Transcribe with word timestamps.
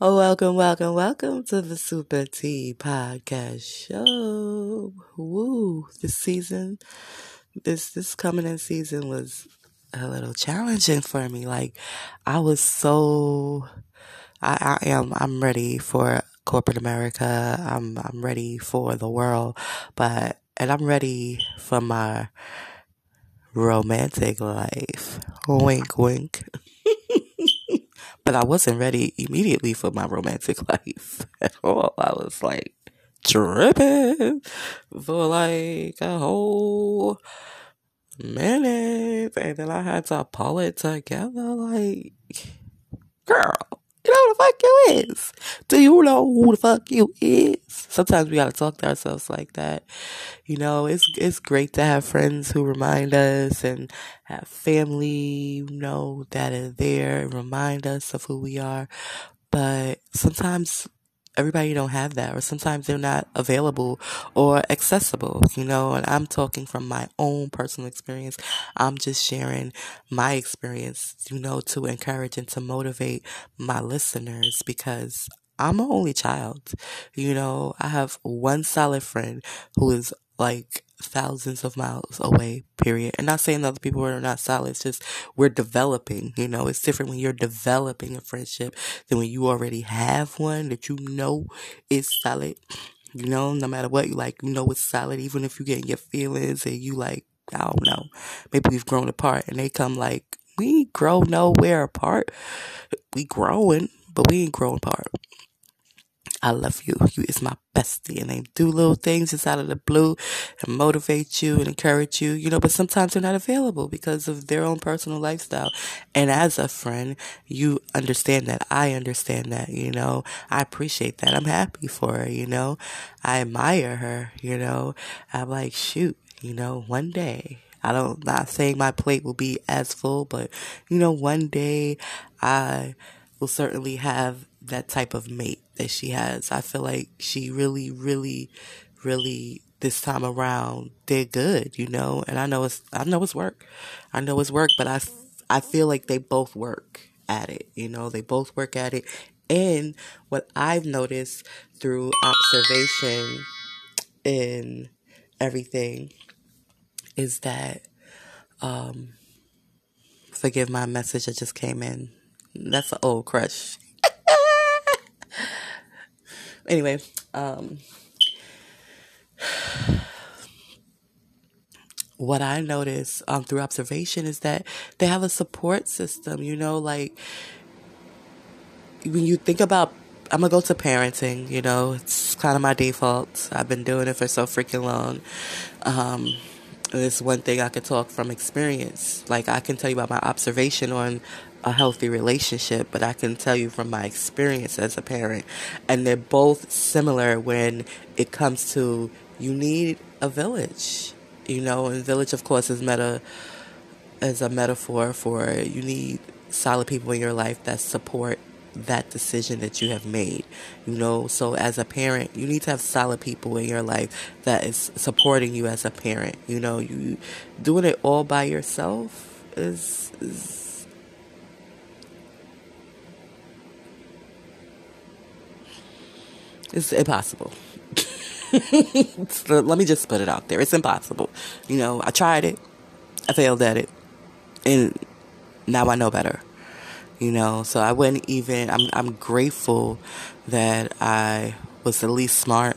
Oh, 0.00 0.16
welcome, 0.16 0.56
welcome, 0.56 0.94
welcome 0.94 1.44
to 1.44 1.60
the 1.60 1.76
Super 1.76 2.24
T 2.24 2.74
Podcast 2.76 3.62
Show. 3.62 4.94
Woo! 5.16 5.86
This 6.00 6.16
season, 6.16 6.78
this 7.62 7.90
this 7.90 8.14
coming 8.14 8.46
in 8.46 8.58
season 8.58 9.08
was 9.08 9.46
a 9.92 10.08
little 10.08 10.32
challenging 10.32 11.02
for 11.02 11.28
me. 11.28 11.46
Like, 11.46 11.76
I 12.26 12.40
was 12.40 12.58
so, 12.58 13.68
I, 14.40 14.78
I 14.82 14.88
am, 14.88 15.12
I'm 15.14 15.42
ready 15.42 15.78
for 15.78 16.22
corporate 16.46 16.78
America. 16.78 17.58
I'm, 17.60 17.98
I'm 17.98 18.24
ready 18.24 18.58
for 18.58 18.96
the 18.96 19.10
world, 19.10 19.58
but, 19.94 20.40
and 20.56 20.72
I'm 20.72 20.84
ready 20.84 21.38
for 21.58 21.80
my 21.80 22.28
romantic 23.54 24.40
life. 24.40 25.20
Wink, 25.46 25.98
wink. 25.98 26.42
But 28.24 28.34
I 28.34 28.44
wasn't 28.44 28.78
ready 28.78 29.14
immediately 29.18 29.72
for 29.72 29.90
my 29.90 30.06
romantic 30.06 30.68
life 30.68 31.26
at 31.40 31.54
all. 31.62 31.94
I 31.98 32.12
was 32.12 32.42
like 32.42 32.74
tripping 33.24 34.42
for 35.04 35.26
like 35.26 35.96
a 36.00 36.18
whole 36.18 37.18
minute, 38.18 39.32
and 39.36 39.56
then 39.56 39.70
I 39.70 39.82
had 39.82 40.06
to 40.06 40.24
pull 40.24 40.58
it 40.58 40.76
together. 40.76 41.54
Like, 41.54 42.12
girl, 43.26 43.81
you 44.04 44.12
know 44.12 44.26
who 44.26 44.34
the 44.34 44.38
fuck 44.44 44.62
you 44.62 44.84
is? 45.12 45.32
Do 45.68 45.80
you 45.80 46.02
know 46.02 46.24
who 46.26 46.50
the 46.52 46.56
fuck 46.56 46.90
you 46.90 47.12
is? 47.20 47.56
Sometimes 47.68 48.30
we 48.30 48.36
gotta 48.36 48.52
talk 48.52 48.78
to 48.78 48.88
ourselves 48.88 49.30
like 49.30 49.52
that. 49.54 49.84
You 50.46 50.56
know, 50.56 50.86
it's 50.86 51.06
it's 51.18 51.38
great 51.40 51.72
to 51.74 51.82
have 51.84 52.04
friends 52.04 52.50
who 52.52 52.64
remind 52.64 53.14
us 53.14 53.64
and 53.64 53.92
have 54.24 54.48
family, 54.48 55.64
you 55.68 55.68
know, 55.70 56.24
that 56.30 56.52
are 56.52 56.70
there 56.70 57.22
and 57.22 57.34
remind 57.34 57.86
us 57.86 58.14
of 58.14 58.24
who 58.24 58.40
we 58.40 58.58
are. 58.58 58.88
But 59.50 60.00
sometimes 60.14 60.88
everybody 61.36 61.72
don't 61.74 61.90
have 61.90 62.14
that 62.14 62.34
or 62.34 62.40
sometimes 62.40 62.86
they're 62.86 62.98
not 62.98 63.26
available 63.34 63.98
or 64.34 64.62
accessible 64.70 65.42
you 65.56 65.64
know 65.64 65.92
and 65.92 66.06
i'm 66.08 66.26
talking 66.26 66.66
from 66.66 66.86
my 66.86 67.08
own 67.18 67.48
personal 67.48 67.88
experience 67.88 68.36
i'm 68.76 68.98
just 68.98 69.24
sharing 69.24 69.72
my 70.10 70.34
experience 70.34 71.14
you 71.30 71.38
know 71.38 71.60
to 71.60 71.86
encourage 71.86 72.36
and 72.36 72.48
to 72.48 72.60
motivate 72.60 73.24
my 73.58 73.80
listeners 73.80 74.62
because 74.66 75.28
I'm 75.58 75.78
an 75.78 75.86
only 75.90 76.12
child. 76.12 76.72
You 77.14 77.34
know, 77.34 77.74
I 77.78 77.88
have 77.88 78.18
one 78.22 78.64
solid 78.64 79.02
friend 79.02 79.44
who 79.76 79.90
is 79.92 80.12
like 80.38 80.82
thousands 81.04 81.64
of 81.64 81.76
miles 81.76 82.20
away, 82.20 82.64
period. 82.76 83.14
And 83.18 83.26
not 83.26 83.40
saying 83.40 83.64
other 83.64 83.80
people 83.80 84.04
are 84.04 84.20
not 84.20 84.40
solid, 84.40 84.70
it's 84.70 84.82
just 84.82 85.02
we're 85.36 85.48
developing, 85.48 86.32
you 86.36 86.48
know, 86.48 86.66
it's 86.66 86.82
different 86.82 87.10
when 87.10 87.18
you're 87.18 87.32
developing 87.32 88.16
a 88.16 88.20
friendship 88.20 88.76
than 89.08 89.18
when 89.18 89.28
you 89.30 89.46
already 89.46 89.82
have 89.82 90.38
one 90.38 90.68
that 90.70 90.88
you 90.88 90.96
know 91.00 91.46
is 91.90 92.08
solid. 92.20 92.56
You 93.14 93.26
know, 93.26 93.52
no 93.52 93.68
matter 93.68 93.88
what 93.88 94.08
you 94.08 94.14
like, 94.14 94.42
you 94.42 94.50
know 94.50 94.66
it's 94.70 94.80
solid, 94.80 95.20
even 95.20 95.44
if 95.44 95.60
you 95.60 95.66
get 95.66 95.86
your 95.86 95.98
feelings 95.98 96.64
and 96.64 96.76
you 96.76 96.94
like, 96.94 97.26
I 97.54 97.58
don't 97.58 97.84
know, 97.84 98.06
maybe 98.52 98.70
we've 98.70 98.86
grown 98.86 99.08
apart 99.08 99.44
and 99.48 99.58
they 99.58 99.68
come 99.68 99.96
like, 99.96 100.38
we 100.56 100.86
grow 100.86 101.20
nowhere 101.22 101.82
apart. 101.82 102.30
We 103.14 103.24
growing, 103.24 103.88
but 104.14 104.30
we 104.30 104.42
ain't 104.42 104.52
growing 104.52 104.76
apart. 104.82 105.06
I 106.42 106.50
love 106.50 106.82
you. 106.84 106.96
You 107.12 107.24
is 107.28 107.40
my 107.40 107.56
bestie. 107.74 108.20
And 108.20 108.28
they 108.28 108.42
do 108.54 108.68
little 108.68 108.96
things 108.96 109.30
just 109.30 109.46
out 109.46 109.58
of 109.58 109.68
the 109.68 109.76
blue 109.76 110.16
and 110.60 110.76
motivate 110.76 111.40
you 111.42 111.58
and 111.58 111.68
encourage 111.68 112.20
you, 112.20 112.32
you 112.32 112.50
know, 112.50 112.58
but 112.58 112.72
sometimes 112.72 113.12
they're 113.12 113.22
not 113.22 113.34
available 113.34 113.88
because 113.88 114.26
of 114.26 114.48
their 114.48 114.64
own 114.64 114.80
personal 114.80 115.20
lifestyle. 115.20 115.70
And 116.14 116.30
as 116.30 116.58
a 116.58 116.68
friend, 116.68 117.16
you 117.46 117.80
understand 117.94 118.46
that. 118.46 118.66
I 118.70 118.92
understand 118.92 119.52
that, 119.52 119.68
you 119.68 119.92
know. 119.92 120.24
I 120.50 120.60
appreciate 120.60 121.18
that. 121.18 121.34
I'm 121.34 121.44
happy 121.44 121.86
for 121.86 122.18
her, 122.18 122.28
you 122.28 122.46
know. 122.46 122.76
I 123.22 123.40
admire 123.40 123.96
her, 123.96 124.32
you 124.40 124.58
know. 124.58 124.94
I'm 125.32 125.48
like, 125.48 125.72
shoot, 125.72 126.16
you 126.40 126.54
know, 126.54 126.84
one 126.88 127.10
day 127.10 127.60
I 127.82 127.92
don't, 127.92 128.24
not 128.24 128.48
saying 128.48 128.78
my 128.78 128.90
plate 128.90 129.24
will 129.24 129.34
be 129.34 129.58
as 129.68 129.92
full, 129.92 130.24
but 130.24 130.50
you 130.88 130.98
know, 130.98 131.12
one 131.12 131.48
day 131.48 131.98
I 132.40 132.94
will 133.40 133.48
certainly 133.48 133.96
have 133.96 134.46
that 134.66 134.88
type 134.88 135.14
of 135.14 135.30
mate 135.30 135.60
that 135.76 135.90
she 135.90 136.10
has. 136.10 136.50
I 136.50 136.60
feel 136.60 136.82
like 136.82 137.08
she 137.18 137.50
really, 137.50 137.90
really, 137.90 138.50
really 139.04 139.62
this 139.80 140.00
time 140.00 140.24
around 140.24 140.90
did 141.06 141.32
good, 141.32 141.78
you 141.78 141.88
know. 141.88 142.24
And 142.28 142.38
I 142.38 142.46
know 142.46 142.64
it's 142.64 142.82
I 142.92 143.04
know 143.04 143.22
it's 143.22 143.34
work, 143.34 143.66
I 144.12 144.20
know 144.20 144.38
it's 144.40 144.50
work, 144.50 144.70
but 144.78 144.86
I 144.86 145.00
I 145.50 145.60
feel 145.60 145.86
like 145.86 146.06
they 146.06 146.18
both 146.18 146.54
work 146.54 147.00
at 147.28 147.50
it, 147.50 147.68
you 147.74 147.88
know. 147.88 148.08
They 148.08 148.20
both 148.20 148.54
work 148.56 148.76
at 148.76 148.94
it. 148.94 149.04
And 149.50 149.94
what 150.28 150.48
I've 150.56 150.86
noticed 150.86 151.46
through 151.78 152.12
observation 152.24 153.44
in 154.24 154.88
everything 155.40 156.12
is 157.16 157.40
that 157.40 157.82
um 158.62 159.14
forgive 160.32 160.68
my 160.68 160.86
message 160.86 161.26
that 161.26 161.36
just 161.36 161.54
came 161.54 161.82
in. 161.82 162.10
That's 162.54 162.92
an 162.92 162.98
old 163.02 163.24
crush 163.26 163.78
anyway, 166.68 166.98
um, 167.34 167.78
what 172.16 172.40
I 172.40 172.60
notice 172.60 173.22
um, 173.26 173.44
through 173.44 173.60
observation 173.60 174.26
is 174.26 174.40
that 174.40 174.66
they 174.98 175.06
have 175.06 175.22
a 175.22 175.28
support 175.28 175.88
system. 175.88 176.42
You 176.42 176.56
know, 176.56 176.78
like 176.78 177.18
when 179.04 179.24
you 179.24 179.36
think 179.36 179.60
about, 179.60 179.92
I'm 180.30 180.40
gonna 180.40 180.50
go 180.50 180.60
to 180.60 180.74
parenting. 180.74 181.50
You 181.50 181.62
know, 181.62 181.94
it's 181.94 182.34
kind 182.36 182.56
of 182.56 182.62
my 182.62 182.74
default. 182.74 183.48
I've 183.52 183.68
been 183.68 183.84
doing 183.84 184.08
it 184.08 184.14
for 184.14 184.28
so 184.28 184.46
freaking 184.46 184.84
long. 184.84 185.20
Um, 185.82 186.34
it's 186.92 187.22
one 187.22 187.40
thing 187.40 187.60
I 187.60 187.70
could 187.70 187.84
talk 187.84 188.10
from 188.10 188.30
experience. 188.30 189.24
Like 189.28 189.48
I 189.48 189.60
can 189.60 189.76
tell 189.76 189.90
you 189.90 189.96
about 189.96 190.10
my 190.10 190.20
observation 190.22 190.92
on 190.92 191.20
a 191.64 191.72
healthy 191.72 192.08
relationship, 192.08 192.88
but 192.90 193.02
I 193.02 193.12
can 193.12 193.36
tell 193.36 193.56
you 193.56 193.70
from 193.70 193.90
my 193.90 194.04
experience 194.04 194.78
as 194.78 194.98
a 194.98 195.02
parent, 195.02 195.44
and 195.88 196.06
they're 196.06 196.16
both 196.16 196.70
similar 196.70 197.38
when 197.38 197.84
it 198.16 198.32
comes 198.32 198.72
to 198.74 199.10
you 199.38 199.54
need 199.54 199.98
a 200.20 200.28
village. 200.28 201.12
You 201.46 201.60
know, 201.60 201.86
and 201.86 202.04
village, 202.04 202.32
of 202.32 202.44
course, 202.44 202.70
is 202.70 202.80
meta 202.80 203.20
is 204.20 204.40
a 204.40 204.48
metaphor 204.48 205.12
for 205.12 205.50
you 205.50 205.82
need 205.82 206.20
solid 206.50 206.86
people 206.86 207.10
in 207.10 207.20
your 207.20 207.32
life 207.32 207.62
that 207.64 207.80
support 207.80 208.38
that 208.74 209.10
decision 209.10 209.60
that 209.60 209.82
you 209.82 209.90
have 209.90 210.06
made. 210.06 210.44
You 210.86 210.94
know, 210.94 211.26
so 211.26 211.54
as 211.54 211.78
a 211.78 211.84
parent, 211.84 212.34
you 212.34 212.46
need 212.46 212.62
to 212.62 212.70
have 212.70 212.80
solid 212.80 213.20
people 213.20 213.56
in 213.56 213.68
your 213.68 213.82
life 213.82 214.32
that 214.44 214.64
is 214.64 214.90
supporting 214.96 215.54
you 215.54 215.66
as 215.66 215.84
a 215.84 215.90
parent. 215.90 216.36
You 216.46 216.60
know, 216.60 216.78
you 216.78 217.18
doing 217.60 217.84
it 217.84 217.98
all 218.02 218.24
by 218.24 218.44
yourself 218.44 219.44
is 219.56 220.12
is 220.20 220.61
It's 226.72 226.92
impossible. 226.92 227.52
so 229.28 229.60
let 229.60 229.78
me 229.78 229.84
just 229.84 230.08
put 230.08 230.20
it 230.20 230.28
out 230.28 230.48
there. 230.48 230.60
It's 230.60 230.72
impossible. 230.72 231.30
You 231.68 231.78
know, 231.78 232.00
I 232.04 232.10
tried 232.10 232.44
it. 232.44 232.58
I 233.28 233.32
failed 233.32 233.62
at 233.62 233.76
it. 233.76 233.88
And 234.64 234.98
now 235.66 235.88
I 235.88 235.94
know 235.94 236.10
better. 236.10 236.40
You 237.18 237.30
know, 237.30 237.62
so 237.62 237.80
I 237.80 237.92
wouldn't 237.92 238.28
even 238.28 238.68
I'm 238.68 238.88
I'm 238.92 239.12
grateful 239.12 239.98
that 240.48 240.92
I 241.00 241.54
was 241.84 242.02
at 242.02 242.10
least 242.10 242.38
smart 242.38 242.76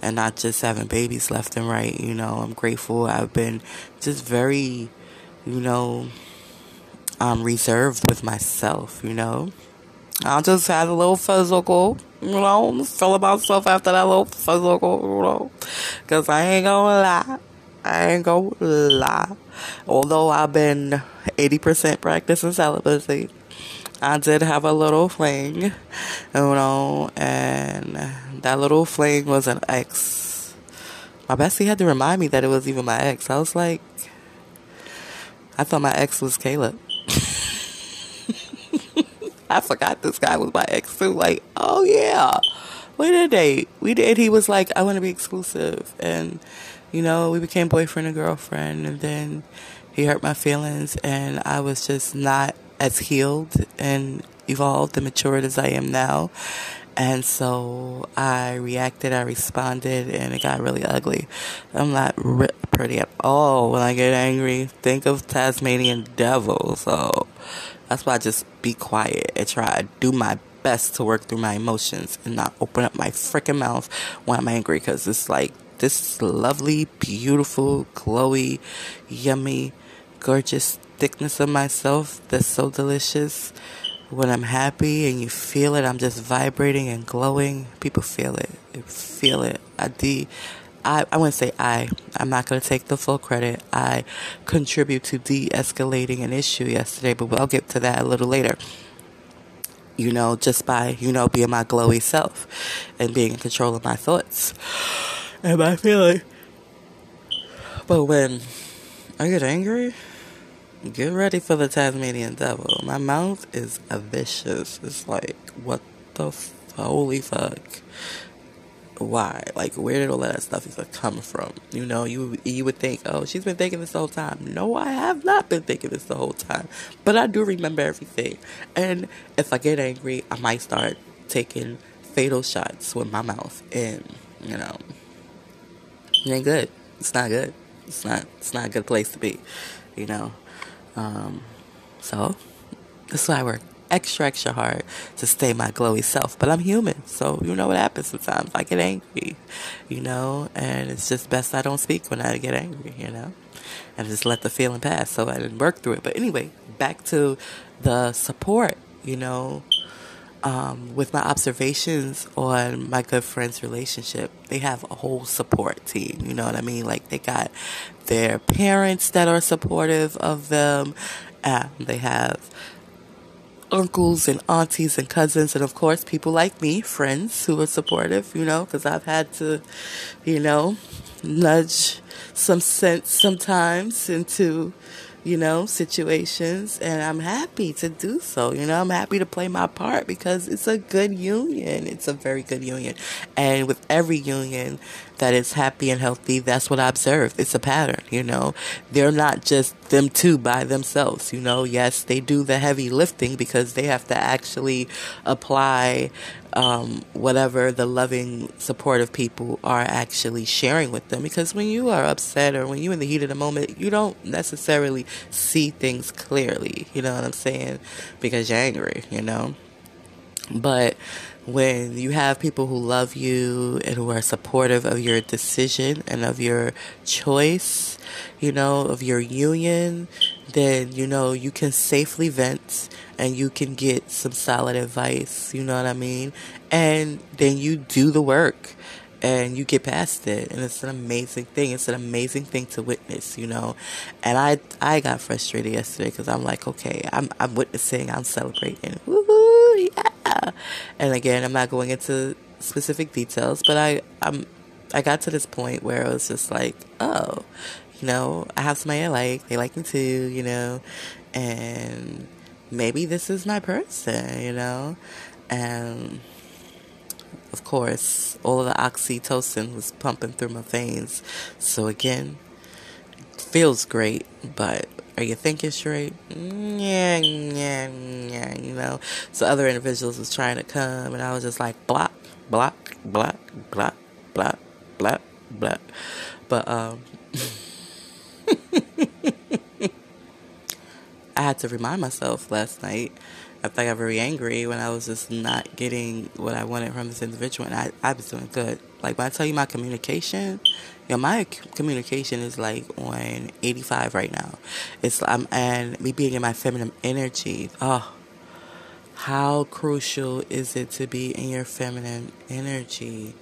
and 0.00 0.16
not 0.16 0.36
just 0.36 0.62
having 0.62 0.86
babies 0.86 1.30
left 1.30 1.56
and 1.56 1.68
right, 1.68 1.98
you 2.00 2.14
know. 2.14 2.36
I'm 2.36 2.54
grateful 2.54 3.06
I've 3.06 3.32
been 3.32 3.60
just 4.00 4.24
very, 4.24 4.88
you 5.44 5.60
know, 5.60 6.08
um 7.20 7.42
reserved 7.42 8.08
with 8.08 8.24
myself, 8.24 9.02
you 9.04 9.12
know. 9.12 9.52
I 10.24 10.40
just 10.40 10.68
had 10.68 10.86
a 10.86 10.92
little 10.92 11.16
physical, 11.16 11.98
you 12.20 12.30
know, 12.30 12.84
feel 12.84 13.18
myself 13.18 13.66
after 13.66 13.90
that 13.90 14.02
little 14.02 14.24
physical, 14.24 15.00
you 15.02 15.22
know, 15.22 15.50
because 16.02 16.28
I 16.28 16.44
ain't 16.44 16.64
gonna 16.64 17.02
lie. 17.02 17.38
I 17.84 18.10
ain't 18.12 18.24
gonna 18.24 18.54
lie. 18.60 19.36
Although 19.88 20.28
I've 20.28 20.52
been 20.52 21.02
80% 21.36 22.00
practicing 22.00 22.52
celibacy, 22.52 23.30
I 24.00 24.18
did 24.18 24.42
have 24.42 24.64
a 24.64 24.72
little 24.72 25.08
fling, 25.08 25.62
you 25.62 25.72
know, 26.34 27.10
and 27.16 27.96
that 28.42 28.60
little 28.60 28.84
fling 28.84 29.26
was 29.26 29.48
an 29.48 29.58
ex. 29.68 30.54
My 31.28 31.34
bestie 31.34 31.66
had 31.66 31.78
to 31.78 31.86
remind 31.86 32.20
me 32.20 32.28
that 32.28 32.44
it 32.44 32.48
was 32.48 32.68
even 32.68 32.84
my 32.84 32.98
ex. 33.00 33.28
I 33.28 33.38
was 33.38 33.56
like, 33.56 33.80
I 35.58 35.64
thought 35.64 35.82
my 35.82 35.94
ex 35.94 36.22
was 36.22 36.36
Caleb. 36.36 36.78
I 39.52 39.60
forgot 39.60 40.02
this 40.02 40.18
guy 40.18 40.36
was 40.36 40.52
my 40.52 40.64
ex 40.68 40.96
too. 40.96 41.12
Like, 41.12 41.42
oh 41.56 41.84
yeah, 41.84 42.38
we 42.96 43.10
did 43.10 43.26
a 43.26 43.28
date. 43.28 43.68
We 43.80 43.94
did. 43.94 44.16
He 44.16 44.28
was 44.28 44.48
like, 44.48 44.70
I 44.76 44.82
want 44.82 44.96
to 44.96 45.00
be 45.00 45.10
exclusive, 45.10 45.94
and 46.00 46.40
you 46.90 47.02
know, 47.02 47.30
we 47.30 47.38
became 47.38 47.68
boyfriend 47.68 48.06
and 48.06 48.14
girlfriend, 48.14 48.86
and 48.86 49.00
then 49.00 49.42
he 49.92 50.06
hurt 50.06 50.22
my 50.22 50.34
feelings, 50.34 50.96
and 50.96 51.40
I 51.44 51.60
was 51.60 51.86
just 51.86 52.14
not 52.14 52.56
as 52.80 52.98
healed 52.98 53.54
and 53.78 54.22
evolved 54.48 54.96
and 54.96 55.04
matured 55.04 55.44
as 55.44 55.58
I 55.58 55.68
am 55.68 55.92
now. 55.92 56.30
And 56.94 57.24
so 57.24 58.08
I 58.16 58.54
reacted, 58.56 59.14
I 59.14 59.22
responded, 59.22 60.10
and 60.10 60.34
it 60.34 60.42
got 60.42 60.60
really 60.60 60.84
ugly. 60.84 61.26
I'm 61.72 61.92
not 61.92 62.16
pretty 62.70 62.98
at 62.98 63.08
all 63.20 63.72
when 63.72 63.80
I 63.80 63.94
get 63.94 64.12
angry. 64.12 64.66
Think 64.66 65.06
of 65.06 65.26
Tasmanian 65.26 66.06
devil. 66.16 66.76
So 66.76 67.21
that's 67.88 68.06
why 68.06 68.14
I 68.14 68.18
just 68.18 68.44
be 68.62 68.74
quiet 68.74 69.32
and 69.36 69.46
try 69.46 69.82
to 69.82 69.88
do 70.00 70.12
my 70.12 70.38
best 70.62 70.94
to 70.96 71.04
work 71.04 71.22
through 71.22 71.38
my 71.38 71.54
emotions 71.54 72.18
and 72.24 72.36
not 72.36 72.54
open 72.60 72.84
up 72.84 72.94
my 72.96 73.08
freaking 73.10 73.58
mouth 73.58 73.92
when 74.24 74.38
I'm 74.38 74.48
angry 74.48 74.78
because 74.78 75.06
it's 75.06 75.28
like 75.28 75.52
this 75.78 76.22
lovely, 76.22 76.86
beautiful, 77.00 77.86
glowy, 77.94 78.60
yummy, 79.08 79.72
gorgeous 80.20 80.78
thickness 80.98 81.40
of 81.40 81.48
myself 81.48 82.20
that's 82.28 82.46
so 82.46 82.70
delicious 82.70 83.52
when 84.12 84.28
I'm 84.28 84.42
happy 84.42 85.08
and 85.08 85.20
you 85.20 85.30
feel 85.30 85.74
it, 85.74 85.84
I'm 85.84 85.96
just 85.96 86.20
vibrating 86.20 86.88
and 86.88 87.06
glowing. 87.06 87.66
People 87.80 88.02
feel 88.02 88.36
it. 88.36 88.50
They 88.72 88.82
feel 88.82 89.42
it. 89.42 89.58
I 89.78 89.88
de 89.88 90.28
I, 90.84 91.06
I 91.12 91.16
wouldn't 91.18 91.34
say 91.34 91.52
I. 91.58 91.90
I'm 92.16 92.30
not 92.30 92.46
going 92.46 92.60
to 92.60 92.66
take 92.66 92.86
the 92.86 92.96
full 92.96 93.18
credit. 93.18 93.62
I 93.72 94.04
contribute 94.46 95.04
to 95.04 95.18
de-escalating 95.18 96.22
an 96.22 96.32
issue 96.32 96.64
yesterday, 96.64 97.14
but 97.14 97.38
I'll 97.38 97.46
get 97.46 97.68
to 97.70 97.80
that 97.80 98.02
a 98.02 98.04
little 98.04 98.28
later. 98.28 98.56
You 99.96 100.12
know, 100.12 100.36
just 100.36 100.66
by, 100.66 100.96
you 101.00 101.12
know, 101.12 101.28
being 101.28 101.50
my 101.50 101.64
glowy 101.64 102.02
self 102.02 102.46
and 102.98 103.14
being 103.14 103.32
in 103.32 103.38
control 103.38 103.76
of 103.76 103.84
my 103.84 103.96
thoughts 103.96 104.54
and 105.42 105.58
my 105.58 105.76
feelings. 105.76 106.22
But 107.86 108.04
when 108.04 108.40
I 109.20 109.28
get 109.28 109.42
angry, 109.42 109.94
Get 110.92 111.12
ready 111.12 111.40
for 111.40 111.56
the 111.56 111.68
Tasmanian 111.68 112.34
devil. 112.34 112.80
My 112.84 112.98
mouth 112.98 113.46
is 113.54 113.78
vicious. 113.90 114.80
It's 114.82 115.06
like, 115.08 115.36
what 115.62 115.80
the 116.14 116.28
f- 116.28 116.52
holy 116.76 117.20
fuck? 117.20 117.60
Why? 119.02 119.42
Like, 119.54 119.74
where 119.74 119.98
did 119.98 120.10
all 120.10 120.18
that 120.18 120.42
stuff 120.42 120.66
even 120.66 120.84
come 120.92 121.20
from? 121.20 121.52
You 121.72 121.84
know, 121.86 122.04
you 122.04 122.38
you 122.44 122.64
would 122.64 122.78
think, 122.78 123.00
oh, 123.06 123.24
she's 123.24 123.44
been 123.44 123.56
thinking 123.56 123.80
this 123.80 123.92
the 123.92 123.98
whole 123.98 124.08
time. 124.08 124.38
No, 124.42 124.74
I 124.76 124.90
have 124.90 125.24
not 125.24 125.48
been 125.48 125.62
thinking 125.62 125.90
this 125.90 126.04
the 126.04 126.14
whole 126.14 126.32
time. 126.32 126.68
But 127.04 127.16
I 127.16 127.26
do 127.26 127.44
remember 127.44 127.82
everything. 127.82 128.38
And 128.76 129.08
if 129.36 129.52
I 129.52 129.58
get 129.58 129.78
angry, 129.78 130.24
I 130.30 130.38
might 130.38 130.62
start 130.62 130.96
taking 131.28 131.78
fatal 132.02 132.42
shots 132.42 132.94
with 132.94 133.10
my 133.10 133.22
mouth. 133.22 133.62
And, 133.74 134.04
you 134.42 134.56
know, 134.56 134.76
it 136.26 136.30
ain't 136.30 136.44
good. 136.44 136.68
It's 137.00 137.14
not 137.14 137.28
good. 137.28 137.54
It's 137.86 138.04
not, 138.04 138.24
it's 138.38 138.54
not 138.54 138.66
a 138.66 138.68
good 138.68 138.86
place 138.86 139.10
to 139.12 139.18
be, 139.18 139.40
you 139.96 140.06
know. 140.06 140.32
Um, 140.94 141.42
so 142.00 142.36
that's 143.08 143.26
why 143.28 143.40
I 143.40 143.42
work 143.42 143.60
extra, 143.92 144.26
extra 144.26 144.52
hard 144.52 144.82
to 145.18 145.26
stay 145.26 145.52
my 145.52 145.70
glowy 145.70 146.02
self. 146.02 146.38
But 146.38 146.48
I'm 146.48 146.60
human, 146.60 147.06
so 147.06 147.40
you 147.44 147.54
know 147.54 147.68
what 147.68 147.76
happens 147.76 148.08
sometimes. 148.08 148.50
I 148.54 148.64
get 148.64 148.80
angry, 148.80 149.36
you 149.88 150.00
know, 150.00 150.48
and 150.54 150.90
it's 150.90 151.08
just 151.08 151.30
best 151.30 151.54
I 151.54 151.62
don't 151.62 151.78
speak 151.78 152.10
when 152.10 152.20
I 152.20 152.38
get 152.38 152.54
angry, 152.54 152.94
you 152.98 153.10
know, 153.10 153.32
and 153.96 154.08
just 154.08 154.24
let 154.26 154.42
the 154.42 154.50
feeling 154.50 154.80
pass 154.80 155.10
so 155.10 155.28
I 155.28 155.38
didn't 155.38 155.58
work 155.58 155.78
through 155.78 155.94
it. 155.94 156.02
But 156.02 156.16
anyway, 156.16 156.50
back 156.78 157.04
to 157.04 157.36
the 157.80 158.12
support, 158.12 158.76
you 159.04 159.16
know. 159.16 159.62
Um, 160.44 160.96
with 160.96 161.12
my 161.12 161.20
observations 161.20 162.26
on 162.36 162.90
my 162.90 163.02
good 163.02 163.22
friend's 163.22 163.62
relationship, 163.62 164.32
they 164.48 164.58
have 164.58 164.84
a 164.90 164.96
whole 164.96 165.24
support 165.24 165.86
team. 165.86 166.18
You 166.24 166.34
know 166.34 166.44
what 166.44 166.56
I 166.56 166.62
mean? 166.62 166.84
Like 166.84 167.10
they 167.10 167.18
got 167.18 167.52
their 168.06 168.40
parents 168.40 169.10
that 169.10 169.28
are 169.28 169.40
supportive 169.40 170.16
of 170.16 170.48
them. 170.48 170.96
and 171.44 171.70
they 171.78 171.98
have 171.98 172.50
uncles 173.72 174.28
and 174.28 174.40
aunties 174.48 174.98
and 174.98 175.08
cousins, 175.08 175.56
and 175.56 175.64
of 175.64 175.74
course, 175.74 176.04
people 176.04 176.30
like 176.30 176.60
me, 176.60 176.80
friends 176.80 177.46
who 177.46 177.60
are 177.60 177.66
supportive, 177.66 178.30
you 178.36 178.44
know, 178.44 178.64
because 178.64 178.86
I've 178.86 179.04
had 179.04 179.32
to, 179.34 179.62
you 180.24 180.38
know, 180.38 180.76
nudge 181.24 182.00
some 182.34 182.60
sense 182.60 183.10
sometimes 183.10 184.08
into 184.08 184.72
you 185.24 185.36
know, 185.36 185.66
situations, 185.66 186.80
and 186.80 187.00
I'm 187.00 187.20
happy 187.20 187.72
to 187.74 187.88
do 187.88 188.18
so. 188.18 188.52
You 188.52 188.66
know, 188.66 188.80
I'm 188.80 188.90
happy 188.90 189.20
to 189.20 189.26
play 189.26 189.46
my 189.46 189.68
part 189.68 190.06
because 190.06 190.48
it's 190.48 190.66
a 190.66 190.78
good 190.78 191.16
union. 191.16 191.86
It's 191.86 192.08
a 192.08 192.12
very 192.12 192.42
good 192.42 192.64
union. 192.64 192.96
And 193.36 193.68
with 193.68 193.84
every 193.88 194.16
union 194.16 194.80
that 195.18 195.34
is 195.34 195.52
happy 195.52 195.90
and 195.90 196.00
healthy, 196.00 196.38
that's 196.38 196.68
what 196.68 196.80
I 196.80 196.88
observe. 196.88 197.34
It's 197.38 197.54
a 197.54 197.58
pattern, 197.58 198.02
you 198.10 198.22
know. 198.22 198.54
They're 198.90 199.12
not 199.12 199.44
just 199.44 199.80
them 199.90 200.08
two 200.08 200.38
by 200.38 200.64
themselves, 200.64 201.32
you 201.32 201.40
know. 201.40 201.64
Yes, 201.64 202.02
they 202.02 202.20
do 202.20 202.42
the 202.42 202.58
heavy 202.58 202.90
lifting 202.90 203.36
because 203.36 203.74
they 203.74 203.84
have 203.84 204.06
to 204.08 204.16
actually 204.16 204.88
apply 205.24 206.10
um, 206.54 207.02
whatever 207.12 207.72
the 207.72 207.86
loving, 207.86 208.52
supportive 208.58 209.12
people 209.12 209.58
are 209.64 209.80
actually 209.80 210.44
sharing 210.44 210.90
with 210.90 211.08
them. 211.08 211.22
Because 211.22 211.54
when 211.54 211.66
you 211.66 211.88
are 211.88 212.04
upset 212.04 212.54
or 212.54 212.66
when 212.66 212.82
you're 212.82 212.92
in 212.92 212.98
the 212.98 213.06
heat 213.06 213.22
of 213.22 213.28
the 213.28 213.34
moment, 213.34 213.78
you 213.80 213.90
don't 213.90 214.22
necessarily 214.24 215.06
see 215.30 215.70
things 215.70 216.10
clearly. 216.10 216.86
You 216.92 217.02
know 217.02 217.14
what 217.14 217.24
I'm 217.24 217.32
saying? 217.32 217.78
Because 218.20 218.50
you're 218.50 218.58
angry, 218.58 219.04
you 219.10 219.22
know? 219.22 219.54
But 220.50 220.96
when 221.46 221.98
you 221.98 222.10
have 222.10 222.38
people 222.38 222.66
who 222.66 222.76
love 222.76 223.16
you 223.16 223.80
and 223.84 223.96
who 223.96 224.10
are 224.10 224.22
supportive 224.22 224.84
of 224.84 225.00
your 225.00 225.20
decision 225.20 226.02
and 226.06 226.24
of 226.24 226.40
your 226.40 226.72
choice, 227.04 227.98
you 228.38 228.52
know, 228.52 228.82
of 228.82 229.02
your 229.02 229.18
union, 229.18 230.06
then, 230.52 230.92
you 230.92 231.06
know, 231.06 231.32
you 231.32 231.50
can 231.50 231.72
safely 231.72 232.28
vent 232.28 232.88
and 233.18 233.34
you 233.34 233.50
can 233.50 233.74
get 233.74 234.10
some 234.10 234.32
solid 234.32 234.76
advice, 234.76 235.52
you 235.52 235.64
know 235.64 235.76
what 235.76 235.86
I 235.86 235.92
mean? 235.94 236.32
And 236.70 237.18
then 237.36 237.58
you 237.58 237.76
do 237.76 238.10
the 238.10 238.22
work 238.22 238.74
and 239.20 239.56
you 239.56 239.64
get 239.64 239.84
past 239.84 240.26
it. 240.26 240.50
And 240.50 240.60
it's 240.60 240.82
an 240.82 240.90
amazing 240.90 241.44
thing. 241.46 241.70
It's 241.70 241.88
an 241.88 241.94
amazing 241.94 242.44
thing 242.44 242.66
to 242.66 242.82
witness 242.82 243.36
you 243.38 243.46
know? 243.46 243.76
And 244.22 244.38
i 244.38 244.60
i 244.80 245.00
got 245.00 245.20
frustrated 245.20 245.72
yesterday 245.72 246.10
because 246.10 246.28
i'm 246.28 246.44
like 246.44 246.66
okay 246.68 247.08
i'm 247.12 247.28
i'm 247.40 247.54
witnessing 247.54 248.10
i'm 248.10 248.24
celebrating. 248.24 248.98
Woo-hoo, 249.06 249.51
Oh, 249.74 249.88
yeah 249.96 250.50
and 250.98 251.14
again 251.14 251.44
i'm 251.44 251.52
not 251.52 251.70
going 251.70 251.88
into 251.90 252.36
specific 252.58 253.12
details 253.12 253.62
but 253.66 253.76
i 253.78 254.02
i'm 254.20 254.44
i 254.92 255.00
got 255.00 255.22
to 255.22 255.30
this 255.30 255.46
point 255.46 255.82
where 255.82 256.06
i 256.06 256.10
was 256.10 256.28
just 256.28 256.50
like 256.50 256.76
oh 257.00 257.42
you 258.00 258.06
know 258.06 258.46
i 258.56 258.60
have 258.60 258.76
somebody 258.76 259.02
i 259.02 259.08
like 259.08 259.48
they 259.48 259.56
like 259.56 259.74
me 259.76 259.82
too 259.82 260.26
you 260.26 260.42
know 260.42 260.80
and 261.32 262.28
maybe 262.70 263.06
this 263.06 263.30
is 263.30 263.46
my 263.46 263.60
person 263.60 264.42
you 264.42 264.52
know 264.52 264.96
and 265.48 266.20
of 267.52 267.64
course, 267.64 268.38
all 268.42 268.60
of 268.60 268.66
the 268.66 268.72
oxytocin 268.72 269.74
was 269.74 269.92
pumping 269.92 270.32
through 270.32 270.48
my 270.48 270.62
veins. 270.62 271.22
So 271.58 271.86
again, 271.86 272.38
feels 273.36 273.84
great, 273.84 274.26
but 274.56 274.86
are 275.16 275.24
you 275.24 275.34
thinking 275.34 275.70
straight? 275.70 276.14
Yeah, 276.30 277.18
yeah, 277.18 277.88
yeah, 277.88 278.58
you 278.58 278.74
know. 278.74 279.00
So 279.32 279.46
other 279.46 279.68
individuals 279.68 280.18
was 280.18 280.34
trying 280.34 280.56
to 280.56 280.64
come, 280.64 281.14
and 281.14 281.22
I 281.22 281.32
was 281.32 281.42
just 281.42 281.60
like 281.60 281.86
block, 281.86 282.12
block, 282.50 282.96
block, 283.04 283.36
block, 283.70 283.94
block, 284.34 284.58
block, 284.98 285.20
block. 285.50 285.80
But 286.48 286.68
um, 286.68 287.02
I 291.36 291.42
had 291.42 291.58
to 291.60 291.68
remind 291.68 292.00
myself 292.00 292.50
last 292.50 292.82
night 292.82 293.12
think 293.68 293.78
I 293.78 293.90
got 293.90 293.96
very 293.96 294.18
angry 294.18 294.66
when 294.66 294.78
I 294.78 294.90
was 294.90 295.06
just 295.06 295.30
not 295.30 295.76
getting 295.76 296.30
what 296.36 296.54
I 296.54 296.64
wanted 296.64 296.92
from 296.92 297.08
this 297.08 297.22
individual, 297.22 297.68
and 297.68 297.74
I, 297.74 297.92
I 298.02 298.12
was 298.12 298.28
doing 298.28 298.48
good. 298.52 298.78
Like 299.02 299.18
when 299.18 299.26
I 299.26 299.30
tell 299.30 299.46
you 299.46 299.54
my 299.54 299.66
communication, 299.66 300.60
know, 301.12 301.18
my 301.18 301.44
communication 301.74 302.40
is 302.40 302.58
like 302.58 302.84
on 302.98 303.50
85 303.62 304.14
right 304.14 304.32
now. 304.32 304.58
It's 305.02 305.22
um, 305.28 305.46
and 305.50 306.00
me 306.00 306.12
being 306.12 306.32
in 306.32 306.42
my 306.42 306.52
feminine 306.52 306.92
energy. 307.04 307.70
Oh, 307.80 308.12
how 309.14 309.64
crucial 309.64 310.42
is 310.50 310.74
it 310.74 310.90
to 310.92 311.06
be 311.06 311.30
in 311.30 311.50
your 311.50 311.64
feminine 311.64 312.32
energy? 312.48 313.34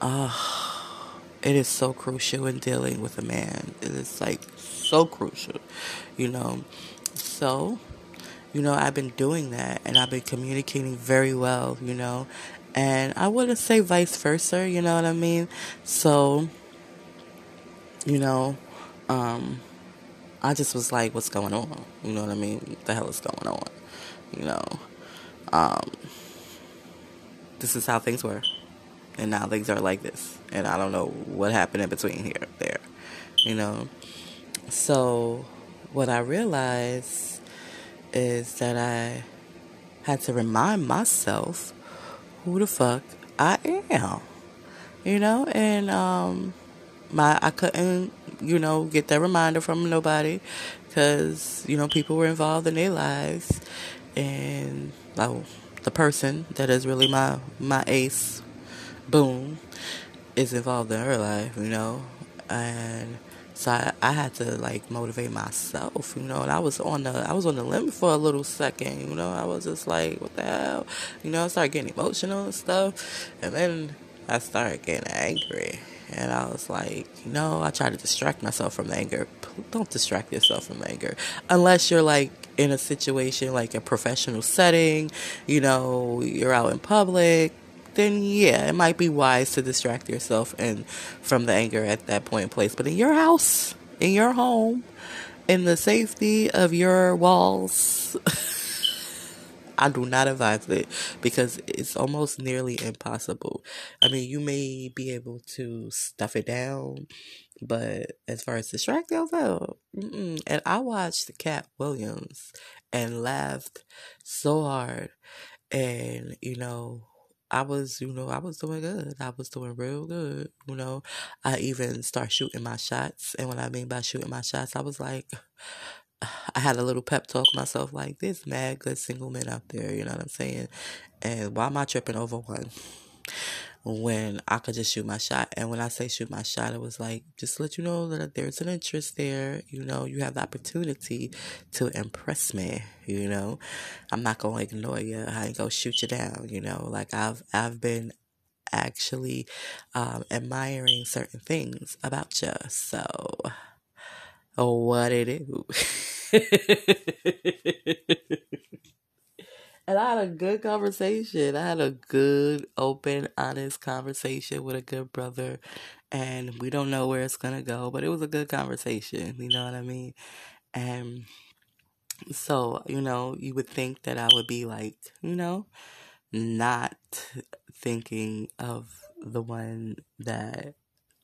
Oh, 0.00 1.26
it 1.42 1.56
is 1.56 1.68
so 1.68 1.92
crucial 1.92 2.46
in 2.46 2.58
dealing 2.58 3.00
with 3.00 3.18
a 3.18 3.22
man. 3.22 3.74
It 3.80 3.90
is 3.90 4.20
like 4.20 4.40
so 4.56 5.06
crucial, 5.06 5.60
you 6.16 6.28
know. 6.28 6.64
So 7.14 7.78
you 8.52 8.62
know, 8.62 8.74
I've 8.74 8.94
been 8.94 9.10
doing 9.10 9.50
that 9.50 9.80
and 9.84 9.96
I've 9.96 10.10
been 10.10 10.22
communicating 10.22 10.96
very 10.96 11.32
well, 11.34 11.78
you 11.80 11.94
know, 11.94 12.26
and 12.74 13.12
I 13.16 13.28
wouldn't 13.28 13.58
say 13.58 13.80
vice 13.80 14.16
versa, 14.16 14.68
you 14.68 14.82
know 14.82 14.94
what 14.94 15.04
I 15.04 15.12
mean? 15.12 15.48
So, 15.84 16.48
you 18.06 18.18
know, 18.18 18.56
um, 19.08 19.60
I 20.42 20.54
just 20.54 20.74
was 20.74 20.92
like, 20.92 21.14
what's 21.14 21.28
going 21.28 21.52
on? 21.52 21.84
You 22.04 22.12
know 22.12 22.22
what 22.22 22.30
I 22.30 22.34
mean? 22.34 22.60
What 22.60 22.84
the 22.84 22.94
hell 22.94 23.08
is 23.08 23.20
going 23.20 23.46
on? 23.46 23.66
You 24.36 24.44
know, 24.44 24.64
um, 25.52 25.90
this 27.58 27.76
is 27.76 27.86
how 27.86 27.98
things 27.98 28.22
were. 28.22 28.42
And 29.18 29.30
now 29.30 29.46
things 29.46 29.68
are 29.68 29.80
like 29.80 30.02
this. 30.02 30.38
And 30.52 30.66
I 30.66 30.76
don't 30.76 30.92
know 30.92 31.06
what 31.06 31.52
happened 31.52 31.82
in 31.82 31.90
between 31.90 32.24
here, 32.24 32.46
there, 32.58 32.78
you 33.38 33.54
know. 33.54 33.88
So, 34.68 35.44
what 35.92 36.08
I 36.08 36.20
realized 36.20 37.40
is 38.12 38.54
that 38.58 38.76
I 38.76 39.24
had 40.02 40.20
to 40.22 40.32
remind 40.32 40.86
myself 40.86 41.72
who 42.44 42.58
the 42.58 42.66
fuck 42.66 43.02
I 43.38 43.58
am. 43.90 44.20
You 45.04 45.18
know, 45.18 45.46
and 45.46 45.90
um 45.90 46.52
my 47.10 47.38
I 47.42 47.50
couldn't, 47.50 48.12
you 48.40 48.58
know, 48.58 48.84
get 48.84 49.08
that 49.08 49.20
reminder 49.20 49.60
from 49.60 49.88
nobody 49.88 50.40
cuz 50.92 51.64
you 51.68 51.76
know, 51.76 51.88
people 51.88 52.16
were 52.16 52.26
involved 52.26 52.66
in 52.66 52.74
their 52.74 52.90
lives 52.90 53.60
and 54.16 54.92
oh, 55.18 55.44
the 55.82 55.90
person 55.90 56.46
that 56.54 56.70
is 56.70 56.86
really 56.86 57.08
my 57.08 57.38
my 57.58 57.84
ace 57.86 58.42
boom 59.08 59.58
is 60.36 60.52
involved 60.52 60.90
in 60.92 61.00
her 61.00 61.16
life, 61.16 61.56
you 61.56 61.68
know. 61.68 62.02
And 62.48 63.18
so 63.60 63.72
I, 63.72 63.92
I 64.00 64.12
had 64.12 64.32
to 64.36 64.56
like 64.56 64.90
motivate 64.90 65.30
myself, 65.30 66.14
you 66.16 66.22
know. 66.22 66.40
And 66.40 66.50
I 66.50 66.58
was 66.60 66.80
on 66.80 67.02
the 67.02 67.10
I 67.10 67.34
was 67.34 67.44
on 67.44 67.56
the 67.56 67.62
limit 67.62 67.92
for 67.92 68.08
a 68.10 68.16
little 68.16 68.42
second, 68.42 69.06
you 69.06 69.14
know. 69.14 69.30
I 69.30 69.44
was 69.44 69.64
just 69.64 69.86
like, 69.86 70.18
what 70.18 70.34
the 70.34 70.42
hell, 70.42 70.86
you 71.22 71.30
know. 71.30 71.44
I 71.44 71.48
started 71.48 71.72
getting 71.72 71.92
emotional 71.92 72.44
and 72.44 72.54
stuff, 72.54 73.28
and 73.42 73.52
then 73.52 73.96
I 74.28 74.38
started 74.38 74.80
getting 74.80 75.12
angry. 75.12 75.78
And 76.12 76.32
I 76.32 76.46
was 76.48 76.70
like, 76.70 77.06
you 77.26 77.32
know, 77.32 77.62
I 77.62 77.70
try 77.70 77.90
to 77.90 77.98
distract 77.98 78.42
myself 78.42 78.72
from 78.72 78.90
anger. 78.90 79.28
Don't 79.72 79.90
distract 79.90 80.32
yourself 80.32 80.64
from 80.64 80.82
anger. 80.86 81.14
Unless 81.50 81.90
you're 81.90 82.02
like 82.02 82.32
in 82.56 82.70
a 82.70 82.78
situation 82.78 83.52
like 83.52 83.74
a 83.74 83.80
professional 83.80 84.40
setting, 84.40 85.10
you 85.46 85.60
know, 85.60 86.22
you're 86.22 86.54
out 86.54 86.72
in 86.72 86.78
public, 86.78 87.52
then 88.00 88.22
yeah, 88.22 88.68
it 88.68 88.74
might 88.74 88.96
be 88.96 89.08
wise 89.08 89.52
to 89.52 89.62
distract 89.62 90.08
yourself 90.08 90.54
and 90.58 90.86
from 90.88 91.46
the 91.46 91.52
anger 91.52 91.84
at 91.84 92.06
that 92.06 92.24
point 92.24 92.44
in 92.44 92.48
place. 92.48 92.74
But 92.74 92.86
in 92.86 92.96
your 92.96 93.12
house, 93.12 93.74
in 94.00 94.12
your 94.12 94.32
home, 94.32 94.84
in 95.46 95.64
the 95.64 95.76
safety 95.76 96.50
of 96.50 96.72
your 96.72 97.14
walls, 97.14 98.16
I 99.78 99.88
do 99.88 100.04
not 100.06 100.28
advise 100.28 100.68
it 100.68 100.88
because 101.20 101.58
it's 101.66 101.96
almost 101.96 102.40
nearly 102.40 102.78
impossible. 102.82 103.64
I 104.02 104.08
mean, 104.08 104.28
you 104.28 104.40
may 104.40 104.90
be 104.94 105.10
able 105.12 105.40
to 105.56 105.90
stuff 105.90 106.36
it 106.36 106.46
down, 106.46 107.06
but 107.60 108.12
as 108.28 108.42
far 108.42 108.56
as 108.56 108.70
distract 108.70 109.10
yourself, 109.10 109.76
mm-mm. 109.96 110.40
and 110.46 110.62
I 110.66 110.78
watched 110.78 111.36
Katt 111.38 111.66
Williams 111.78 112.52
and 112.92 113.22
laughed 113.22 113.84
so 114.22 114.62
hard, 114.62 115.10
and 115.70 116.36
you 116.40 116.56
know 116.56 117.09
I 117.50 117.62
was, 117.62 118.00
you 118.00 118.12
know, 118.12 118.28
I 118.28 118.38
was 118.38 118.58
doing 118.58 118.80
good. 118.80 119.14
I 119.20 119.32
was 119.36 119.48
doing 119.48 119.74
real 119.76 120.06
good. 120.06 120.50
You 120.68 120.76
know, 120.76 121.02
I 121.44 121.58
even 121.58 122.02
start 122.02 122.32
shooting 122.32 122.62
my 122.62 122.76
shots. 122.76 123.34
And 123.36 123.48
what 123.48 123.58
I 123.58 123.68
mean 123.68 123.88
by 123.88 124.00
shooting 124.02 124.30
my 124.30 124.40
shots, 124.42 124.76
I 124.76 124.82
was 124.82 125.00
like, 125.00 125.26
I 126.54 126.60
had 126.60 126.76
a 126.76 126.82
little 126.82 127.02
pep 127.02 127.26
talk 127.26 127.46
myself 127.54 127.92
like, 127.92 128.18
this 128.18 128.46
mad 128.46 128.78
good 128.80 128.98
single 128.98 129.30
men 129.30 129.48
out 129.48 129.68
there. 129.68 129.94
You 129.94 130.04
know 130.04 130.12
what 130.12 130.22
I'm 130.22 130.28
saying? 130.28 130.68
And 131.22 131.56
why 131.56 131.66
am 131.66 131.76
I 131.76 131.84
tripping 131.84 132.16
over 132.16 132.38
one? 132.38 132.70
When 133.84 134.40
I 134.48 134.58
could 134.58 134.74
just 134.74 134.92
shoot 134.92 135.06
my 135.06 135.18
shot. 135.18 135.52
And 135.56 135.70
when 135.70 135.80
I 135.80 135.88
say 135.88 136.08
shoot 136.08 136.30
my 136.30 136.42
shot, 136.42 136.74
it 136.74 136.80
was 136.80 137.00
like 137.00 137.24
just 137.36 137.60
let 137.60 137.78
you 137.78 137.84
know 137.84 138.08
that 138.08 138.34
there's 138.34 138.60
an 138.60 138.68
interest 138.68 139.16
there. 139.16 139.62
You 139.68 139.84
know, 139.84 140.04
you 140.04 140.20
have 140.20 140.34
the 140.34 140.42
opportunity 140.42 141.32
to 141.72 141.88
impress 141.98 142.52
me. 142.54 142.82
You 143.06 143.28
know, 143.28 143.58
I'm 144.12 144.22
not 144.22 144.38
gonna 144.38 144.62
ignore 144.62 145.00
you. 145.00 145.24
I 145.26 145.46
ain't 145.46 145.58
gonna 145.58 145.70
shoot 145.70 146.02
you 146.02 146.08
down. 146.08 146.46
You 146.50 146.60
know, 146.60 146.86
like 146.90 147.14
I've 147.14 147.42
I've 147.52 147.80
been 147.80 148.12
actually 148.72 149.46
um, 149.94 150.24
admiring 150.30 151.04
certain 151.04 151.40
things 151.40 151.96
about 152.02 152.40
you. 152.42 152.52
So, 152.68 153.04
what 154.56 155.12
it 155.12 155.28
is. 155.28 156.32
And 159.90 159.98
I 159.98 160.10
had 160.10 160.18
a 160.18 160.28
good 160.28 160.62
conversation. 160.62 161.56
I 161.56 161.66
had 161.66 161.80
a 161.80 161.90
good, 161.90 162.66
open, 162.76 163.26
honest 163.36 163.80
conversation 163.80 164.62
with 164.62 164.76
a 164.76 164.82
good 164.82 165.12
brother. 165.12 165.58
And 166.12 166.60
we 166.60 166.70
don't 166.70 166.90
know 166.92 167.08
where 167.08 167.22
it's 167.22 167.36
going 167.36 167.56
to 167.56 167.62
go, 167.62 167.90
but 167.90 168.04
it 168.04 168.08
was 168.08 168.22
a 168.22 168.28
good 168.28 168.48
conversation. 168.48 169.34
You 169.40 169.48
know 169.48 169.64
what 169.64 169.74
I 169.74 169.82
mean? 169.82 170.14
And 170.74 171.24
so, 172.32 172.82
you 172.86 173.00
know, 173.00 173.36
you 173.38 173.54
would 173.54 173.68
think 173.68 174.02
that 174.02 174.18
I 174.18 174.28
would 174.32 174.46
be 174.46 174.64
like, 174.64 174.96
you 175.22 175.34
know, 175.36 175.66
not 176.32 176.96
thinking 177.74 178.48
of 178.58 179.00
the 179.22 179.42
one 179.42 179.96
that 180.20 180.74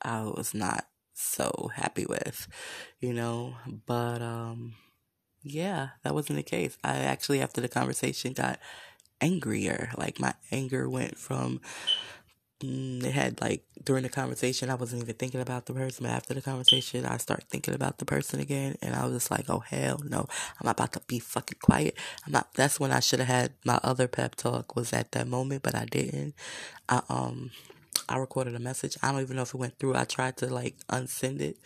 I 0.02 0.24
was 0.24 0.54
not 0.54 0.86
so 1.14 1.70
happy 1.74 2.06
with, 2.06 2.48
you 3.00 3.12
know, 3.14 3.56
but, 3.86 4.22
um, 4.22 4.74
yeah, 5.46 5.90
that 6.02 6.14
wasn't 6.14 6.36
the 6.38 6.42
case. 6.42 6.76
I 6.84 6.96
actually, 6.98 7.40
after 7.42 7.60
the 7.60 7.68
conversation, 7.68 8.32
got 8.32 8.58
angrier. 9.20 9.90
Like 9.96 10.20
my 10.20 10.34
anger 10.52 10.88
went 10.90 11.18
from 11.18 11.60
mm, 12.60 13.04
it 13.04 13.12
had 13.12 13.40
like 13.40 13.64
during 13.84 14.02
the 14.02 14.08
conversation 14.08 14.70
I 14.70 14.74
wasn't 14.74 15.02
even 15.02 15.14
thinking 15.14 15.40
about 15.40 15.66
the 15.66 15.74
person, 15.74 16.04
but 16.06 16.12
after 16.12 16.34
the 16.34 16.42
conversation 16.42 17.06
I 17.06 17.16
start 17.18 17.44
thinking 17.50 17.74
about 17.74 17.98
the 17.98 18.04
person 18.04 18.40
again, 18.40 18.76
and 18.82 18.94
I 18.94 19.04
was 19.04 19.14
just 19.14 19.30
like, 19.30 19.48
oh 19.50 19.60
hell 19.60 20.00
no, 20.04 20.26
I'm 20.60 20.68
about 20.68 20.92
to 20.94 21.00
be 21.06 21.18
fucking 21.18 21.58
quiet. 21.62 21.96
I'm 22.26 22.32
not. 22.32 22.54
That's 22.54 22.80
when 22.80 22.92
I 22.92 23.00
should 23.00 23.20
have 23.20 23.28
had 23.28 23.52
my 23.64 23.80
other 23.82 24.08
pep 24.08 24.36
talk 24.36 24.76
was 24.76 24.92
at 24.92 25.12
that 25.12 25.28
moment, 25.28 25.62
but 25.62 25.74
I 25.74 25.84
didn't. 25.86 26.34
I 26.88 27.02
um. 27.08 27.50
I 28.08 28.18
recorded 28.18 28.54
a 28.54 28.60
message. 28.60 28.96
I 29.02 29.12
don't 29.12 29.22
even 29.22 29.36
know 29.36 29.42
if 29.42 29.54
it 29.54 29.58
went 29.58 29.78
through. 29.78 29.96
I 29.96 30.04
tried 30.04 30.36
to 30.38 30.46
like 30.52 30.76
unsend 30.90 31.40
it. 31.40 31.58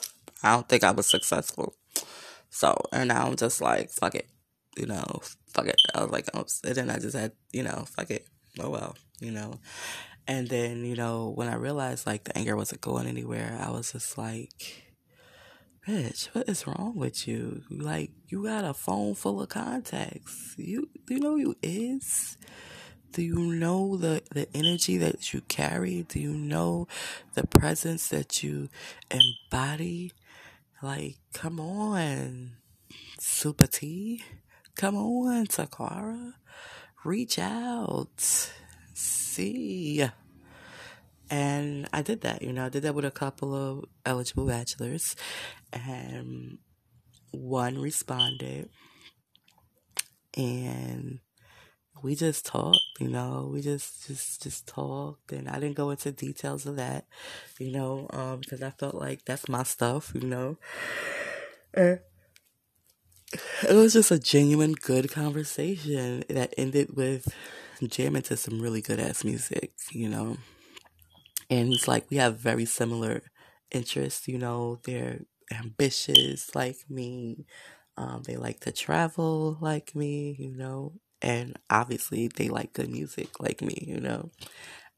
I 0.44 0.52
don't 0.52 0.68
think 0.68 0.84
I 0.84 0.90
was 0.90 1.06
successful. 1.06 1.74
So, 2.50 2.76
and 2.92 3.08
now 3.08 3.26
I'm 3.26 3.36
just 3.36 3.60
like, 3.60 3.90
fuck 3.90 4.14
it. 4.14 4.28
You 4.76 4.86
know, 4.86 5.20
fuck 5.52 5.66
it. 5.66 5.80
I 5.94 6.02
was 6.02 6.12
like, 6.12 6.28
oh, 6.34 6.44
and 6.64 6.74
then 6.74 6.90
I 6.90 6.98
just 6.98 7.16
had, 7.16 7.32
you 7.52 7.62
know, 7.62 7.86
fuck 7.96 8.10
it. 8.10 8.26
Oh 8.60 8.70
well, 8.70 8.94
you 9.20 9.30
know. 9.30 9.58
And 10.26 10.48
then, 10.48 10.84
you 10.84 10.96
know, 10.96 11.32
when 11.34 11.48
I 11.48 11.54
realized 11.54 12.06
like 12.06 12.24
the 12.24 12.36
anger 12.36 12.56
wasn't 12.56 12.82
going 12.82 13.06
anywhere, 13.06 13.58
I 13.60 13.70
was 13.70 13.92
just 13.92 14.18
like, 14.18 14.84
bitch, 15.86 16.26
what 16.34 16.48
is 16.48 16.66
wrong 16.66 16.94
with 16.94 17.26
you? 17.26 17.62
Like, 17.70 18.10
you 18.28 18.44
got 18.44 18.64
a 18.64 18.74
phone 18.74 19.14
full 19.14 19.40
of 19.40 19.48
contacts. 19.48 20.54
You, 20.58 20.88
you 21.08 21.20
know 21.20 21.36
you 21.36 21.56
is? 21.62 22.36
Do 23.12 23.22
you 23.22 23.54
know 23.54 23.96
the, 23.96 24.22
the 24.32 24.48
energy 24.54 24.98
that 24.98 25.32
you 25.32 25.42
carry? 25.42 26.02
Do 26.02 26.18
you 26.18 26.32
know 26.32 26.88
the 27.34 27.46
presence 27.46 28.08
that 28.08 28.42
you 28.42 28.68
embody? 29.10 30.12
Like, 30.84 31.16
come 31.32 31.60
on, 31.60 32.58
Super 33.18 33.66
T. 33.66 34.22
Come 34.76 34.96
on, 34.96 35.46
Takara. 35.46 36.34
Reach 37.06 37.38
out. 37.38 38.50
See. 38.92 40.06
And 41.30 41.88
I 41.90 42.02
did 42.02 42.20
that, 42.20 42.42
you 42.42 42.52
know, 42.52 42.66
I 42.66 42.68
did 42.68 42.82
that 42.82 42.94
with 42.94 43.06
a 43.06 43.10
couple 43.10 43.54
of 43.54 43.86
eligible 44.04 44.46
bachelors. 44.46 45.16
And 45.72 46.58
one 47.30 47.78
responded. 47.78 48.68
And 50.36 51.20
we 52.04 52.14
just 52.14 52.46
talked, 52.46 52.78
you 53.00 53.08
know, 53.08 53.50
we 53.52 53.62
just 53.62 54.06
just 54.08 54.42
just 54.44 54.68
talked, 54.68 55.32
and 55.32 55.48
I 55.48 55.54
didn't 55.60 55.76
go 55.76 55.90
into 55.90 56.12
details 56.12 56.66
of 56.66 56.76
that, 56.76 57.06
you 57.58 57.72
know, 57.72 58.08
um, 58.12 58.40
because 58.40 58.62
I 58.62 58.70
felt 58.70 58.94
like 58.94 59.24
that's 59.24 59.48
my 59.48 59.64
stuff, 59.64 60.12
you 60.14 60.28
know. 60.28 60.58
It 63.68 63.74
was 63.74 63.92
just 63.94 64.10
a 64.10 64.18
genuine 64.18 64.72
good 64.74 65.10
conversation 65.10 66.24
that 66.28 66.54
ended 66.56 66.96
with 66.96 67.28
jamming 67.82 68.22
to 68.22 68.36
some 68.36 68.60
really 68.60 68.80
good 68.80 69.00
ass 69.00 69.24
music, 69.24 69.72
you 69.92 70.08
know. 70.08 70.36
And 71.50 71.72
it's 71.72 71.88
like 71.88 72.10
we 72.10 72.16
have 72.18 72.38
very 72.38 72.64
similar 72.64 73.22
interests, 73.70 74.28
you 74.28 74.38
know. 74.38 74.80
They're 74.84 75.20
ambitious 75.52 76.54
like 76.54 76.78
me. 76.88 77.46
Um, 77.96 78.22
they 78.22 78.36
like 78.36 78.60
to 78.60 78.72
travel 78.72 79.58
like 79.60 79.94
me, 79.94 80.34
you 80.38 80.54
know 80.56 80.94
and 81.24 81.56
obviously 81.70 82.28
they 82.28 82.48
like 82.48 82.74
good 82.74 82.90
music 82.90 83.40
like 83.40 83.62
me, 83.62 83.82
you 83.86 83.98
know. 83.98 84.30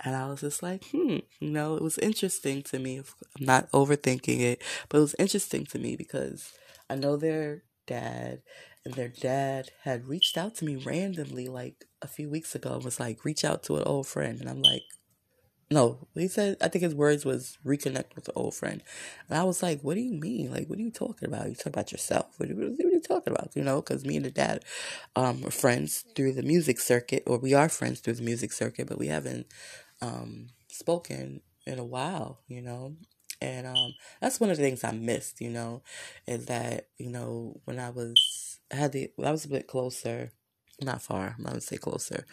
And 0.01 0.15
I 0.17 0.29
was 0.29 0.41
just 0.41 0.63
like, 0.63 0.85
hmm, 0.87 1.19
you 1.41 1.51
know, 1.51 1.77
it 1.77 1.83
was 1.83 1.99
interesting 1.99 2.63
to 2.65 2.79
me. 2.79 2.99
I'm 2.99 3.47
not 3.47 3.71
overthinking 3.73 4.41
it, 4.41 4.63
but 4.89 4.99
it 4.99 5.03
was 5.03 5.15
interesting 5.19 5.65
to 5.67 5.79
me 5.79 5.97
because 5.97 6.53
I 6.91 6.97
know 6.97 7.17
their 7.17 7.63
dad, 7.87 8.43
and 8.85 8.95
their 8.95 9.09
dad 9.09 9.71
had 9.85 10.09
reached 10.09 10.37
out 10.37 10.57
to 10.57 10.65
me 10.65 10.77
randomly 10.77 11.49
like 11.49 11.87
a 12.03 12.09
few 12.09 12.29
weeks 12.29 12.55
ago 12.55 12.75
and 12.75 12.85
was 12.85 13.01
like, 13.01 13.25
reach 13.25 13.45
out 13.45 13.63
to 13.65 13.77
an 13.77 13.85
old 13.85 14.09
friend. 14.09 14.41
And 14.41 14.51
I'm 14.51 14.63
like, 14.63 14.83
no, 15.71 16.07
he 16.15 16.29
said, 16.29 16.57
I 16.61 16.69
think 16.69 16.85
his 16.85 16.95
words 16.95 17.25
was 17.25 17.59
reconnect 17.67 18.15
with 18.15 18.29
an 18.29 18.35
old 18.37 18.55
friend. 18.55 18.83
And 19.29 19.37
I 19.39 19.43
was 19.45 19.63
like, 19.63 19.81
what 19.83 19.95
do 19.95 20.01
you 20.01 20.13
mean? 20.13 20.53
Like, 20.53 20.69
what 20.69 20.79
are 20.79 20.83
you 20.83 20.93
talking 20.93 21.29
about? 21.29 21.49
You 21.49 21.55
talking 21.57 21.73
about 21.73 21.91
yourself? 21.91 22.27
What 22.37 22.49
are, 22.49 22.53
you, 22.53 22.57
what 22.57 22.87
are 22.87 22.89
you 22.91 23.01
talking 23.01 23.33
about? 23.33 23.51
You 23.57 23.65
know, 23.65 23.83
because 23.83 24.05
me 24.05 24.17
and 24.17 24.25
the 24.25 24.31
dad 24.31 24.65
um, 25.17 25.45
are 25.45 25.51
friends 25.51 26.05
through 26.15 26.35
the 26.35 26.43
music 26.43 26.79
circuit, 26.79 27.25
or 27.27 27.39
we 27.39 27.55
are 27.55 27.69
friends 27.69 28.01
through 28.01 28.15
the 28.15 28.23
music 28.23 28.53
circuit, 28.53 28.87
but 28.89 28.99
we 28.99 29.09
haven't 29.09 29.47
um, 30.01 30.49
spoken 30.69 31.41
in 31.67 31.79
a 31.79 31.85
while, 31.85 32.41
you 32.49 32.63
know. 32.63 32.97
And 33.41 33.67
um, 33.67 33.95
that's 34.21 34.41
one 34.41 34.51
of 34.51 34.57
the 34.57 34.63
things 34.63 34.85
I 34.85 34.93
missed, 34.93 35.41
you 35.41 35.51
know, 35.51 35.83
is 36.27 36.47
that, 36.47 36.89
you 36.97 37.11
know, 37.11 37.61
when 37.65 37.79
I 37.79 37.91
was 37.91 38.61
I 38.73 38.77
had 38.77 38.93
the 38.93 39.11
I 39.23 39.31
was 39.31 39.45
a 39.45 39.49
bit 39.49 39.67
closer, 39.67 40.33
not 40.81 41.03
far. 41.03 41.35
I'm 41.37 41.43
not 41.43 41.51
gonna 41.51 41.61
say 41.61 41.77
closer. 41.77 42.25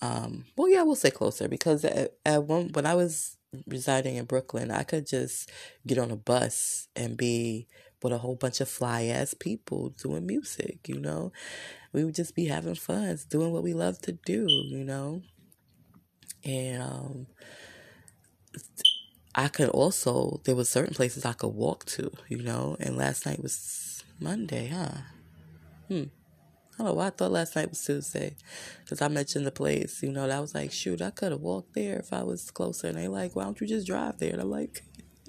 Um, 0.00 0.44
well, 0.56 0.68
yeah, 0.68 0.82
we'll 0.82 0.94
say 0.94 1.10
closer 1.10 1.48
because 1.48 1.84
at, 1.84 2.12
at 2.24 2.44
one 2.44 2.70
when 2.72 2.86
I 2.86 2.94
was 2.94 3.36
residing 3.66 4.16
in 4.16 4.26
Brooklyn, 4.26 4.70
I 4.70 4.82
could 4.82 5.06
just 5.06 5.50
get 5.86 5.98
on 5.98 6.10
a 6.10 6.16
bus 6.16 6.88
and 6.94 7.16
be 7.16 7.66
with 8.02 8.12
a 8.12 8.18
whole 8.18 8.36
bunch 8.36 8.60
of 8.60 8.68
fly 8.68 9.04
ass 9.04 9.34
people 9.34 9.90
doing 9.90 10.26
music. 10.26 10.88
You 10.88 11.00
know, 11.00 11.32
we 11.92 12.04
would 12.04 12.14
just 12.14 12.34
be 12.34 12.46
having 12.46 12.74
fun, 12.74 13.18
doing 13.28 13.52
what 13.52 13.62
we 13.62 13.72
love 13.74 14.00
to 14.02 14.12
do. 14.12 14.46
You 14.48 14.84
know, 14.84 15.22
and 16.44 16.82
um, 16.82 17.26
I 19.34 19.48
could 19.48 19.70
also 19.70 20.40
there 20.44 20.54
were 20.54 20.64
certain 20.64 20.94
places 20.94 21.24
I 21.24 21.32
could 21.32 21.54
walk 21.54 21.86
to. 21.86 22.10
You 22.28 22.42
know, 22.42 22.76
and 22.80 22.96
last 22.96 23.24
night 23.24 23.42
was 23.42 24.04
Monday, 24.20 24.68
huh? 24.68 24.98
Hmm. 25.88 26.04
I 26.78 26.84
don't 26.84 26.92
know 26.92 26.94
why 26.94 27.08
I 27.08 27.10
thought 27.10 27.32
last 27.32 27.56
night 27.56 27.70
was 27.70 27.84
Tuesday. 27.84 28.36
Because 28.84 29.02
I 29.02 29.08
mentioned 29.08 29.44
the 29.44 29.50
place, 29.50 30.00
you 30.00 30.12
know, 30.12 30.28
that 30.28 30.36
I 30.36 30.40
was 30.40 30.54
like, 30.54 30.70
shoot, 30.70 31.02
I 31.02 31.10
could 31.10 31.32
have 31.32 31.40
walked 31.40 31.74
there 31.74 31.96
if 31.98 32.12
I 32.12 32.22
was 32.22 32.52
closer. 32.52 32.86
And 32.86 32.96
they 32.96 33.08
like, 33.08 33.34
why 33.34 33.44
don't 33.44 33.60
you 33.60 33.66
just 33.66 33.88
drive 33.88 34.18
there? 34.18 34.32
And 34.32 34.40
I'm 34.40 34.50
like, 34.50 34.84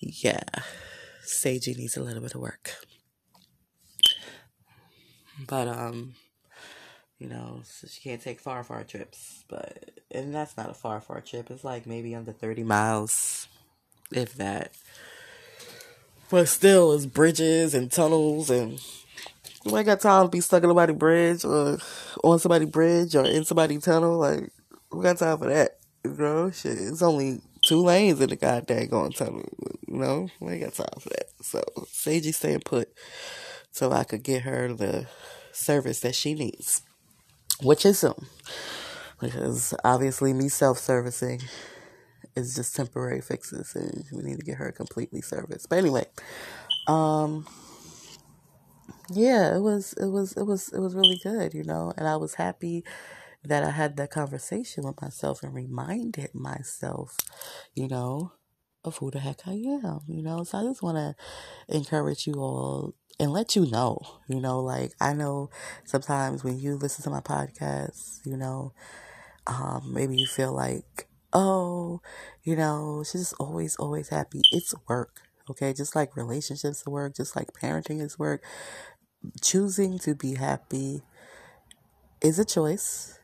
yeah, 0.00 0.40
Sagey 1.22 1.76
needs 1.76 1.98
a 1.98 2.02
little 2.02 2.22
bit 2.22 2.34
of 2.34 2.40
work. 2.40 2.70
But, 5.46 5.68
um, 5.68 6.14
you 7.18 7.28
know, 7.28 7.60
so 7.62 7.86
she 7.88 8.00
can't 8.00 8.22
take 8.22 8.40
far, 8.40 8.64
far 8.64 8.84
trips. 8.84 9.44
But, 9.48 10.00
and 10.10 10.34
that's 10.34 10.56
not 10.56 10.70
a 10.70 10.74
far, 10.74 11.02
far 11.02 11.20
trip. 11.20 11.50
It's 11.50 11.62
like 11.62 11.86
maybe 11.86 12.14
under 12.14 12.32
30 12.32 12.62
miles, 12.62 13.48
if 14.10 14.34
that. 14.36 14.72
But 16.28 16.48
still, 16.48 16.92
it's 16.92 17.06
bridges 17.06 17.74
and 17.74 17.90
tunnels, 17.90 18.50
and 18.50 18.80
ain't 19.66 19.86
got 19.86 20.00
time 20.00 20.26
to 20.26 20.30
be 20.30 20.40
stuck 20.40 20.62
in 20.62 20.68
somebody's 20.68 20.96
bridge 20.96 21.44
or 21.44 21.78
on 22.24 22.38
somebody's 22.38 22.68
bridge 22.68 23.14
or 23.14 23.24
in 23.24 23.44
somebody's 23.44 23.84
tunnel. 23.84 24.18
Like, 24.18 24.50
we 24.92 25.02
got 25.02 25.18
time 25.18 25.38
for 25.38 25.48
that. 25.48 25.78
Know, 26.04 26.50
shit. 26.50 26.78
It's 26.78 27.02
only 27.02 27.40
two 27.64 27.80
lanes 27.80 28.20
in 28.20 28.28
the 28.28 28.36
goddamn 28.36 28.88
going 28.88 29.12
tunnel. 29.12 29.44
You 29.86 29.96
know, 29.96 30.28
we 30.40 30.52
ain't 30.52 30.64
got 30.64 30.74
time 30.74 31.00
for 31.00 31.08
that. 31.10 31.26
So, 31.42 31.62
Sagey 31.86 32.34
staying 32.34 32.60
put 32.60 32.88
so 33.70 33.92
I 33.92 34.04
could 34.04 34.22
get 34.22 34.42
her 34.42 34.72
the 34.72 35.06
service 35.52 36.00
that 36.00 36.14
she 36.14 36.34
needs, 36.34 36.82
which 37.62 37.84
is 37.84 37.98
some. 37.98 38.26
Because 39.20 39.74
obviously, 39.82 40.32
me 40.32 40.48
self 40.48 40.78
servicing 40.78 41.40
is 42.36 42.54
just 42.54 42.76
temporary 42.76 43.20
fixes, 43.20 43.74
and 43.74 44.04
we 44.12 44.22
need 44.22 44.38
to 44.38 44.44
get 44.44 44.56
her 44.58 44.70
completely 44.72 45.22
serviced. 45.22 45.68
But 45.68 45.78
anyway, 45.78 46.06
um, 46.86 47.46
yeah, 49.10 49.56
it 49.56 49.60
was 49.60 49.92
it 49.94 50.06
was 50.06 50.32
it 50.32 50.44
was 50.44 50.72
it 50.72 50.80
was 50.80 50.94
really 50.94 51.18
good, 51.22 51.54
you 51.54 51.64
know, 51.64 51.92
and 51.96 52.06
I 52.06 52.16
was 52.16 52.34
happy 52.34 52.84
that 53.44 53.62
I 53.62 53.70
had 53.70 53.96
that 53.96 54.10
conversation 54.10 54.84
with 54.84 55.00
myself 55.00 55.42
and 55.42 55.54
reminded 55.54 56.34
myself, 56.34 57.16
you 57.74 57.88
know, 57.88 58.32
of 58.84 58.98
who 58.98 59.10
the 59.10 59.20
heck 59.20 59.46
I 59.46 59.52
am, 59.52 60.00
you 60.08 60.22
know. 60.22 60.44
So 60.44 60.58
I 60.58 60.62
just 60.64 60.82
want 60.82 60.96
to 60.96 61.14
encourage 61.74 62.26
you 62.26 62.34
all 62.34 62.94
and 63.18 63.32
let 63.32 63.56
you 63.56 63.66
know, 63.70 64.00
you 64.28 64.40
know, 64.40 64.60
like 64.60 64.92
I 65.00 65.12
know 65.12 65.50
sometimes 65.84 66.44
when 66.44 66.58
you 66.58 66.76
listen 66.76 67.02
to 67.04 67.10
my 67.10 67.20
podcast, 67.20 68.26
you 68.26 68.36
know, 68.36 68.72
um, 69.46 69.92
maybe 69.92 70.16
you 70.16 70.26
feel 70.26 70.52
like 70.52 71.08
oh, 71.36 72.00
you 72.44 72.56
know, 72.56 73.04
she's 73.10 73.34
always, 73.34 73.76
always 73.76 74.08
happy. 74.08 74.40
It's 74.52 74.74
work. 74.88 75.20
Okay. 75.50 75.74
Just 75.74 75.94
like 75.94 76.16
relationships 76.16 76.86
work, 76.86 77.16
just 77.16 77.36
like 77.36 77.48
parenting 77.52 78.00
is 78.00 78.18
work. 78.18 78.42
Choosing 79.42 79.98
to 80.00 80.14
be 80.14 80.34
happy 80.34 81.02
is 82.20 82.38
a 82.38 82.44
choice 82.44 83.18